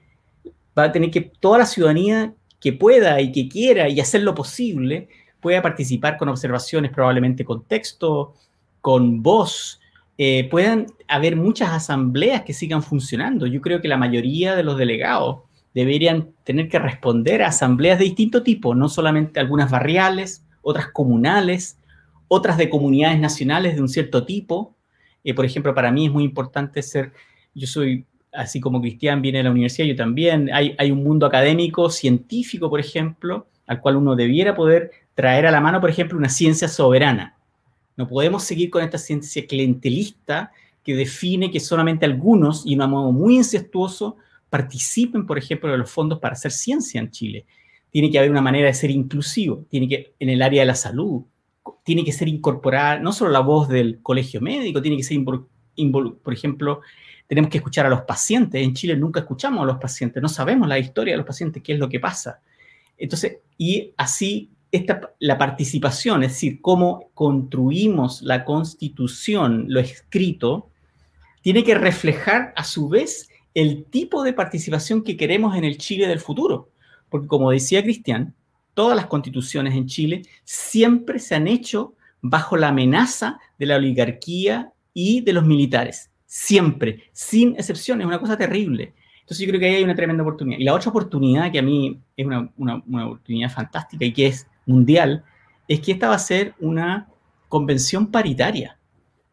va 0.75 0.85
a 0.85 0.91
tener 0.91 1.11
que 1.11 1.21
toda 1.21 1.59
la 1.59 1.67
ciudadanía 1.67 2.33
que 2.59 2.73
pueda 2.73 3.21
y 3.21 3.31
que 3.31 3.47
quiera 3.47 3.89
y 3.89 3.99
hacer 3.99 4.23
lo 4.23 4.33
posible 4.33 5.07
pueda 5.39 5.61
participar 5.61 6.17
con 6.17 6.29
observaciones, 6.29 6.89
probablemente 6.89 7.45
con 7.45 7.63
texto, 7.65 8.33
con 8.81 9.21
voz, 9.21 9.79
eh, 10.17 10.47
puedan 10.49 10.87
haber 11.07 11.35
muchas 11.35 11.71
asambleas 11.71 12.43
que 12.43 12.53
sigan 12.53 12.83
funcionando. 12.83 13.47
Yo 13.47 13.61
creo 13.61 13.81
que 13.81 13.87
la 13.87 13.97
mayoría 13.97 14.55
de 14.55 14.63
los 14.63 14.77
delegados 14.77 15.41
deberían 15.73 16.29
tener 16.43 16.69
que 16.69 16.77
responder 16.77 17.41
a 17.41 17.47
asambleas 17.47 17.97
de 17.97 18.05
distinto 18.05 18.43
tipo, 18.43 18.75
no 18.75 18.89
solamente 18.89 19.39
algunas 19.39 19.71
barriales, 19.71 20.45
otras 20.61 20.89
comunales, 20.89 21.79
otras 22.27 22.57
de 22.57 22.69
comunidades 22.69 23.19
nacionales 23.19 23.75
de 23.75 23.81
un 23.81 23.89
cierto 23.89 24.23
tipo. 24.23 24.75
Eh, 25.23 25.33
por 25.33 25.45
ejemplo, 25.45 25.73
para 25.73 25.91
mí 25.91 26.05
es 26.05 26.11
muy 26.11 26.23
importante 26.23 26.83
ser, 26.83 27.11
yo 27.55 27.65
soy, 27.65 28.05
así 28.31 28.59
como 28.59 28.81
Cristian 28.81 29.21
viene 29.21 29.39
de 29.39 29.45
la 29.45 29.51
universidad, 29.51 29.87
yo 29.87 29.95
también, 29.95 30.49
hay, 30.53 30.75
hay 30.77 30.91
un 30.91 31.03
mundo 31.03 31.25
académico, 31.25 31.89
científico, 31.89 32.69
por 32.69 32.79
ejemplo, 32.79 33.47
al 33.65 33.81
cual 33.81 33.95
uno 33.95 34.15
debiera 34.15 34.55
poder 34.55 34.91
traer 35.15 35.47
a 35.47 35.51
la 35.51 35.61
mano, 35.61 35.81
por 35.81 35.89
ejemplo, 35.89 36.17
una 36.17 36.29
ciencia 36.29 36.67
soberana 36.67 37.35
no 37.95 38.07
podemos 38.07 38.43
seguir 38.43 38.69
con 38.69 38.83
esta 38.83 38.97
ciencia 38.97 39.45
clientelista 39.45 40.51
que 40.83 40.95
define 40.95 41.51
que 41.51 41.59
solamente 41.59 42.05
algunos, 42.05 42.63
y 42.65 42.75
de 42.75 42.83
un 42.83 42.91
modo 42.91 43.11
muy 43.11 43.37
incestuoso, 43.37 44.17
participen, 44.49 45.25
por 45.25 45.37
ejemplo, 45.37 45.71
de 45.71 45.77
los 45.77 45.89
fondos 45.89 46.19
para 46.19 46.33
hacer 46.33 46.51
ciencia 46.51 46.99
en 46.99 47.09
Chile. 47.09 47.45
Tiene 47.89 48.11
que 48.11 48.19
haber 48.19 48.31
una 48.31 48.41
manera 48.41 48.67
de 48.67 48.73
ser 48.73 48.91
inclusivo, 48.91 49.65
tiene 49.69 49.87
que, 49.87 50.13
en 50.19 50.29
el 50.29 50.41
área 50.41 50.61
de 50.61 50.65
la 50.67 50.75
salud, 50.75 51.23
tiene 51.83 52.03
que 52.03 52.11
ser 52.11 52.27
incorporada 52.27 52.99
no 52.99 53.13
solo 53.13 53.31
la 53.31 53.39
voz 53.39 53.69
del 53.69 53.99
colegio 54.01 54.41
médico, 54.41 54.81
tiene 54.81 54.97
que 54.97 55.03
ser, 55.03 55.23
por 55.23 56.33
ejemplo, 56.33 56.81
tenemos 57.27 57.49
que 57.49 57.57
escuchar 57.57 57.85
a 57.85 57.89
los 57.89 58.01
pacientes. 58.01 58.61
En 58.61 58.73
Chile 58.73 58.97
nunca 58.97 59.21
escuchamos 59.21 59.63
a 59.63 59.65
los 59.65 59.77
pacientes, 59.77 60.21
no 60.21 60.29
sabemos 60.29 60.67
la 60.67 60.79
historia 60.79 61.13
de 61.13 61.17
los 61.17 61.25
pacientes, 61.25 61.63
qué 61.63 61.73
es 61.73 61.79
lo 61.79 61.89
que 61.89 61.99
pasa. 61.99 62.41
Entonces, 62.97 63.37
y 63.57 63.93
así 63.97 64.49
la 65.19 65.37
participación, 65.37 66.23
es 66.23 66.31
decir, 66.31 66.59
cómo 66.61 67.11
construimos 67.13 68.21
la 68.23 68.43
constitución, 68.43 69.65
lo 69.67 69.79
escrito, 69.79 70.69
tiene 71.41 71.63
que 71.63 71.75
reflejar 71.75 72.53
a 72.55 72.63
su 72.63 72.89
vez 72.89 73.29
el 73.53 73.85
tipo 73.85 74.23
de 74.23 74.33
participación 74.33 75.03
que 75.03 75.15
queremos 75.15 75.55
en 75.55 75.63
el 75.63 75.77
Chile 75.77 76.07
del 76.07 76.19
futuro. 76.19 76.71
Porque 77.09 77.27
como 77.27 77.51
decía 77.51 77.83
Cristian, 77.83 78.33
todas 78.73 78.95
las 78.95 79.05
constituciones 79.05 79.75
en 79.75 79.85
Chile 79.85 80.23
siempre 80.43 81.19
se 81.19 81.35
han 81.35 81.47
hecho 81.47 81.93
bajo 82.21 82.57
la 82.57 82.69
amenaza 82.69 83.39
de 83.59 83.67
la 83.67 83.75
oligarquía 83.75 84.71
y 84.93 85.21
de 85.21 85.33
los 85.33 85.45
militares. 85.45 86.09
Siempre, 86.25 87.03
sin 87.11 87.55
excepción, 87.57 88.01
es 88.01 88.07
una 88.07 88.19
cosa 88.19 88.37
terrible. 88.37 88.93
Entonces 89.19 89.45
yo 89.45 89.51
creo 89.51 89.59
que 89.59 89.67
ahí 89.67 89.75
hay 89.75 89.83
una 89.83 89.95
tremenda 89.95 90.23
oportunidad. 90.23 90.59
Y 90.59 90.63
la 90.63 90.73
otra 90.73 90.89
oportunidad 90.89 91.51
que 91.51 91.59
a 91.59 91.61
mí 91.61 91.99
es 92.17 92.25
una, 92.25 92.51
una 92.57 93.05
oportunidad 93.05 93.51
fantástica 93.51 94.03
y 94.03 94.13
que 94.13 94.27
es 94.27 94.47
mundial, 94.65 95.23
es 95.67 95.79
que 95.79 95.93
esta 95.93 96.09
va 96.09 96.15
a 96.15 96.19
ser 96.19 96.53
una 96.59 97.07
convención 97.49 98.07
paritaria. 98.07 98.77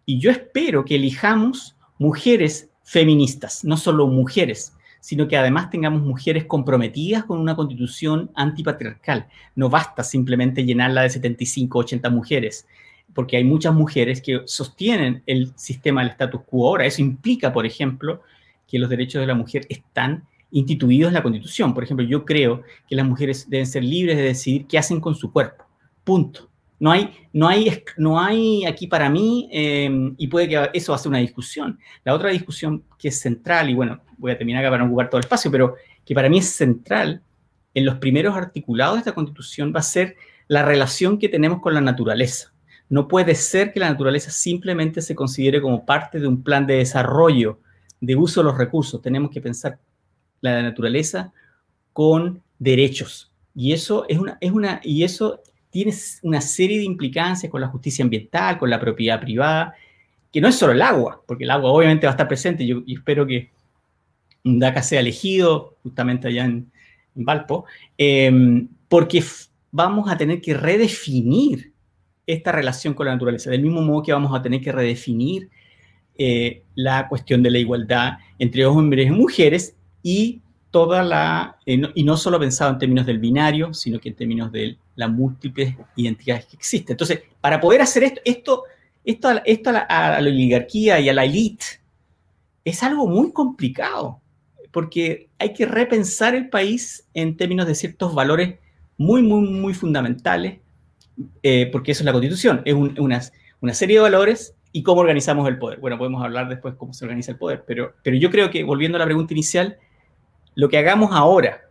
Y 0.07 0.19
yo 0.19 0.31
espero 0.31 0.85
que 0.85 0.97
elijamos 0.97 1.77
mujeres 1.99 2.71
feministas, 2.83 3.65
no 3.65 3.77
solo 3.77 4.07
mujeres, 4.07 4.75
sino 5.01 5.27
que 5.29 5.37
además 5.37 5.71
tengamos 5.71 6.03
mujeres 6.03 6.45
comprometidas 6.45 7.25
con 7.25 7.39
una 7.39 7.57
constitución 7.57 8.31
antipatriarcal. 8.35 9.29
No 9.55 9.71
basta 9.71 10.05
simplemente 10.05 10.65
llenarla 10.65 11.03
de 11.03 11.11
75, 11.11 11.79
80 11.79 12.11
mujeres, 12.11 12.67
porque 13.15 13.37
hay 13.37 13.45
muchas 13.45 13.75
mujeres 13.75 14.21
que 14.21 14.43
sostienen 14.45 15.23
el 15.27 15.53
sistema 15.57 16.03
del 16.03 16.11
status 16.11 16.43
quo 16.47 16.69
ahora. 16.69 16.87
Eso 16.87 17.01
implica, 17.01 17.53
por 17.53 17.67
ejemplo, 17.67 18.23
que 18.69 18.79
los 18.79 18.91
derechos 18.91 19.21
de 19.21 19.27
la 19.27 19.35
mujer 19.35 19.67
están 19.69 20.27
instituidos 20.51 21.09
en 21.09 21.15
la 21.15 21.23
Constitución. 21.23 21.75
Por 21.75 21.85
ejemplo, 21.85 22.05
yo 22.05 22.25
creo 22.25 22.63
que 22.89 22.97
las 22.97 23.07
mujeres 23.07 23.49
deben 23.49 23.67
ser 23.67 23.85
libres 23.85 24.17
de 24.17 24.25
decidir 24.25 24.67
qué 24.67 24.79
hacen 24.79 25.01
con 25.01 25.15
su 25.15 25.33
cuerpo. 25.33 25.65
Punto. 26.05 26.51
No 26.79 26.91
hay, 26.91 27.11
no 27.35 27.47
hay, 27.47 27.83
no 27.99 28.19
hay 28.19 28.65
aquí 28.65 28.87
para 28.87 29.11
mí, 29.11 29.49
em, 29.53 30.15
y 30.17 30.29
puede 30.29 30.49
que 30.49 30.71
eso 30.73 30.97
ser 30.97 31.11
una 31.11 31.19
discusión. 31.19 31.79
La 32.05 32.15
otra 32.15 32.31
discusión 32.31 32.85
que 32.99 33.09
es 33.09 33.21
central, 33.21 33.69
y 33.69 33.75
bueno, 33.75 34.01
voy 34.17 34.33
a 34.33 34.39
terminar 34.39 34.65
acá 34.65 34.71
para 34.71 34.83
no 34.83 34.89
ocupar 34.89 35.11
todo 35.11 35.19
el 35.19 35.25
espacio, 35.25 35.51
pero 35.51 35.75
que 36.07 36.15
para 36.15 36.31
mí 36.31 36.39
es 36.39 36.47
central 36.47 37.23
en 37.75 37.85
los 37.85 37.97
primeros 37.97 38.35
articulados 38.35 38.95
de 38.95 39.01
esta 39.01 39.13
Constitución 39.13 39.73
va 39.75 39.81
a 39.81 39.85
ser 39.85 40.17
la 40.49 40.65
relación 40.65 41.19
que 41.19 41.29
tenemos 41.29 41.61
con 41.61 41.75
la 41.75 41.81
naturaleza. 41.81 42.53
No 42.89 43.07
puede 43.07 43.35
ser 43.35 43.73
que 43.73 43.81
la 43.81 43.91
naturaleza 43.91 44.31
simplemente 44.31 45.03
se 45.03 45.15
considere 45.15 45.61
como 45.61 45.87
parte 45.87 46.19
de 46.19 46.27
un 46.27 46.43
plan 46.43 46.67
de 46.67 46.77
desarrollo, 46.77 47.61
de 48.01 48.17
uso 48.17 48.41
de 48.41 48.45
los 48.47 48.59
recursos. 48.59 49.01
Tenemos 49.01 49.31
que 49.31 49.41
pensar 49.41 49.79
la 50.41 50.63
naturaleza 50.63 51.33
con 51.93 52.43
derechos. 52.59 53.33
Y 53.55 53.73
eso 53.73 54.07
es 54.09 54.19
una, 54.19 54.39
es 54.41 54.53
una, 54.53 54.81
y 54.83 55.03
eso 55.03 55.41
tiene 55.71 55.93
una 56.23 56.41
serie 56.41 56.79
de 56.79 56.85
implicancias 56.85 57.51
con 57.51 57.61
la 57.61 57.69
justicia 57.69 58.05
ambiental, 58.05 58.59
con 58.59 58.71
la 58.71 58.81
propiedad 58.81 59.21
privada, 59.21 59.75
que 60.33 60.41
no 60.41 60.49
es 60.49 60.57
solo 60.57 60.73
el 60.73 60.83
agua, 60.83 61.23
porque 61.27 61.45
el 61.45 61.51
agua 61.51 61.71
obviamente 61.71 62.07
va 62.07 62.13
a 62.13 62.15
estar 62.15 62.29
presente. 62.29 62.67
Yo, 62.67 62.83
espero 62.87 63.27
que 63.27 63.51
DACA 64.45 64.83
sea 64.83 65.01
elegido 65.01 65.77
justamente 65.83 66.29
allá 66.29 66.45
en, 66.45 66.71
Valpo, 67.13 67.65
em, 67.99 68.69
porque 68.89 69.23
vamos 69.73 70.11
a 70.11 70.17
tener 70.17 70.41
que 70.41 70.55
redefinir 70.55 71.73
esta 72.27 72.53
relación 72.53 72.95
con 72.95 73.07
la 73.07 73.13
naturaleza, 73.13 73.51
del 73.51 73.63
mismo 73.63 73.83
modo 73.83 74.03
que 74.03 74.13
vamos 74.13 74.33
a 74.35 74.41
tener 74.41 74.61
que 74.61 74.73
redefinir 74.73 75.51
eh, 76.17 76.63
la 76.75 77.09
cuestión 77.09 77.43
de 77.43 77.51
la 77.51 77.59
igualdad 77.59 78.19
entre 78.39 78.65
hombres 78.65 79.09
y 79.09 79.11
mujeres 79.11 79.77
y 80.03 80.41
toda 80.71 81.03
la, 81.03 81.57
eh, 81.67 81.81
y 81.95 82.05
no 82.05 82.17
solo 82.17 82.39
pensado 82.39 82.73
en 82.73 82.79
términos 82.79 83.07
del 83.07 83.19
binario, 83.19 83.75
sino 83.75 83.99
que 83.99 84.11
en 84.11 84.15
términos 84.15 84.53
de 84.53 84.79
las 84.95 85.11
múltiples 85.11 85.75
identidades 85.97 86.47
que 86.47 86.57
existen. 86.57 86.95
Entonces, 86.95 87.23
para 87.41 87.61
poder 87.61 87.83
hacer 87.83 88.05
esto, 88.05 88.21
esto, 88.25 88.65
esto, 89.05 89.31
esto 89.45 89.71
a, 89.71 89.73
la, 89.73 89.81
a 89.81 90.21
la 90.21 90.29
oligarquía 90.29 91.01
y 91.01 91.09
a 91.09 91.13
la 91.13 91.25
élite 91.25 91.65
es 92.65 92.83
algo 92.83 93.09
muy 93.09 93.33
complicado, 93.33 94.21
porque 94.71 95.29
hay 95.39 95.53
que 95.53 95.67
repensar 95.67 96.35
el 96.35 96.49
país 96.49 97.09
en 97.15 97.37
términos 97.37 97.67
de 97.67 97.75
ciertos 97.75 98.15
valores 98.15 98.59
muy, 98.97 99.23
muy, 99.23 99.49
muy 99.49 99.75
fundamentales, 99.75 100.61
eh, 101.43 101.69
porque 101.73 101.93
eso 101.93 102.03
es 102.03 102.07
la 102.07 102.13
constitución, 102.13 102.63
es 102.65 102.75
una, 102.75 103.21
una 103.61 103.75
serie 103.75 103.97
de 103.97 104.03
valores 104.03 104.55
¿Y 104.73 104.83
cómo 104.85 105.01
organizamos 105.01 105.49
el 105.49 105.59
poder? 105.59 105.81
Bueno, 105.81 105.99
podemos 105.99 106.23
hablar 106.23 106.49
después 106.49 106.75
cómo 106.77 106.93
se 106.93 107.05
organiza 107.05 107.33
el 107.33 107.39
poder, 107.39 107.65
pero, 107.67 107.95
pero 108.05 108.17
yo 108.17 108.31
creo 108.31 108.51
que, 108.51 108.63
volviendo 108.63 108.97
a 108.97 109.01
la 109.01 109.05
pregunta 109.05 109.35
inicial, 109.35 109.79
lo 110.55 110.69
que 110.69 110.79
hagamos 110.79 111.11
ahora 111.13 111.63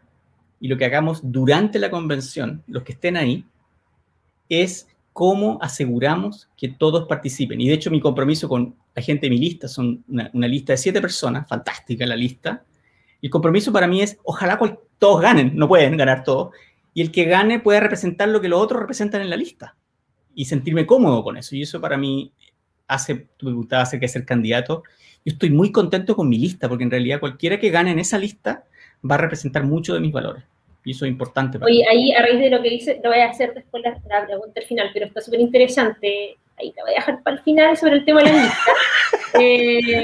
y 0.60 0.68
lo 0.68 0.78
que 0.78 0.86
hagamos 0.86 1.22
durante 1.24 1.80
la 1.80 1.90
convención, 1.90 2.64
los 2.68 2.84
que 2.84 2.94
estén 2.94 3.18
ahí, 3.18 3.46
es 4.50 4.88
cómo 5.14 5.60
aseguramos 5.62 6.50
que 6.58 6.70
todos 6.70 7.08
participen. 7.08 7.62
Y 7.62 7.68
de 7.68 7.74
hecho 7.74 7.92
mi 7.92 8.00
compromiso 8.00 8.48
con 8.48 8.76
la 8.96 9.02
gente 9.02 9.28
de 9.28 9.32
mi 9.32 9.38
lista 9.38 9.68
son 9.68 10.04
una, 10.08 10.48
lista 10.48 10.74
de 10.74 10.78
siete 10.78 11.02
personas, 11.02 11.48
fantástica 11.48 12.06
la 12.06 12.16
lista. 12.16 12.64
El 13.22 13.30
compromiso 13.30 13.72
para 13.72 13.88
mí 13.88 14.02
es, 14.02 14.18
ojalá 14.24 14.60
todos 14.98 15.22
ganen, 15.22 15.56
no 15.56 15.68
pueden 15.68 15.98
ganar 15.98 16.24
todos, 16.24 16.54
y 16.94 17.02
el 17.02 17.12
que 17.12 17.26
gane 17.26 17.60
pueda 17.60 17.80
representar 17.80 18.30
lo 18.30 18.42
que 18.42 18.50
los 18.50 18.62
otros 18.62 18.82
representan 18.82 19.22
en 19.22 19.30
la 19.30 19.38
lista 19.38 19.76
y 20.36 20.46
sentirme 20.46 20.86
cómodo 20.86 21.24
con 21.24 21.38
eso. 21.38 21.56
Y 21.56 21.62
eso 21.62 21.80
para 21.80 21.98
mí 21.98 22.32
hace, 22.88 23.28
tú 23.38 23.46
me 23.46 23.52
preguntabas 23.52 23.90
acerca 23.90 24.06
de 24.06 24.10
ser 24.10 24.26
candidato, 24.26 24.84
yo 25.26 25.34
estoy 25.34 25.50
muy 25.50 25.72
contento 25.72 26.16
con 26.16 26.30
mi 26.30 26.38
lista, 26.38 26.68
porque 26.68 26.84
en 26.84 26.92
realidad 26.92 27.20
cualquiera 27.20 27.60
que 27.60 27.70
gane 27.70 27.92
en 27.92 28.00
esa 28.00 28.18
lista 28.18 28.64
va 29.10 29.16
a 29.16 29.20
representar 29.20 29.64
mucho 29.64 29.94
de 29.94 30.00
mis 30.00 30.12
valores. 30.12 30.44
Y 30.84 30.92
eso 30.92 31.06
es 31.06 31.12
importante. 31.12 31.60
Para 31.60 31.70
Oye, 31.70 31.86
ahí 31.90 32.12
a 32.14 32.22
raíz 32.22 32.40
de 32.40 32.50
lo 32.50 32.62
que 32.62 32.70
dice, 32.70 33.00
lo 33.04 33.10
voy 33.10 33.20
a 33.20 33.30
hacer 33.30 33.54
después 33.54 33.84
la, 33.84 34.00
la 34.10 34.26
pregunta 34.26 34.60
al 34.60 34.66
final, 34.66 34.90
pero 34.94 35.06
está 35.06 35.22
súper 35.22 35.42
interesante. 35.42 36.38
Ahí 36.58 36.72
te 36.72 36.82
voy 36.82 36.92
a 36.92 36.96
dejar 36.96 37.22
para 37.24 37.38
el 37.38 37.44
final 37.44 37.78
sobre 37.78 37.98
el 37.98 38.06
tema 38.06 38.22
de 38.24 38.32
la 38.32 38.44
lista. 38.44 38.72
eh, 39.40 39.98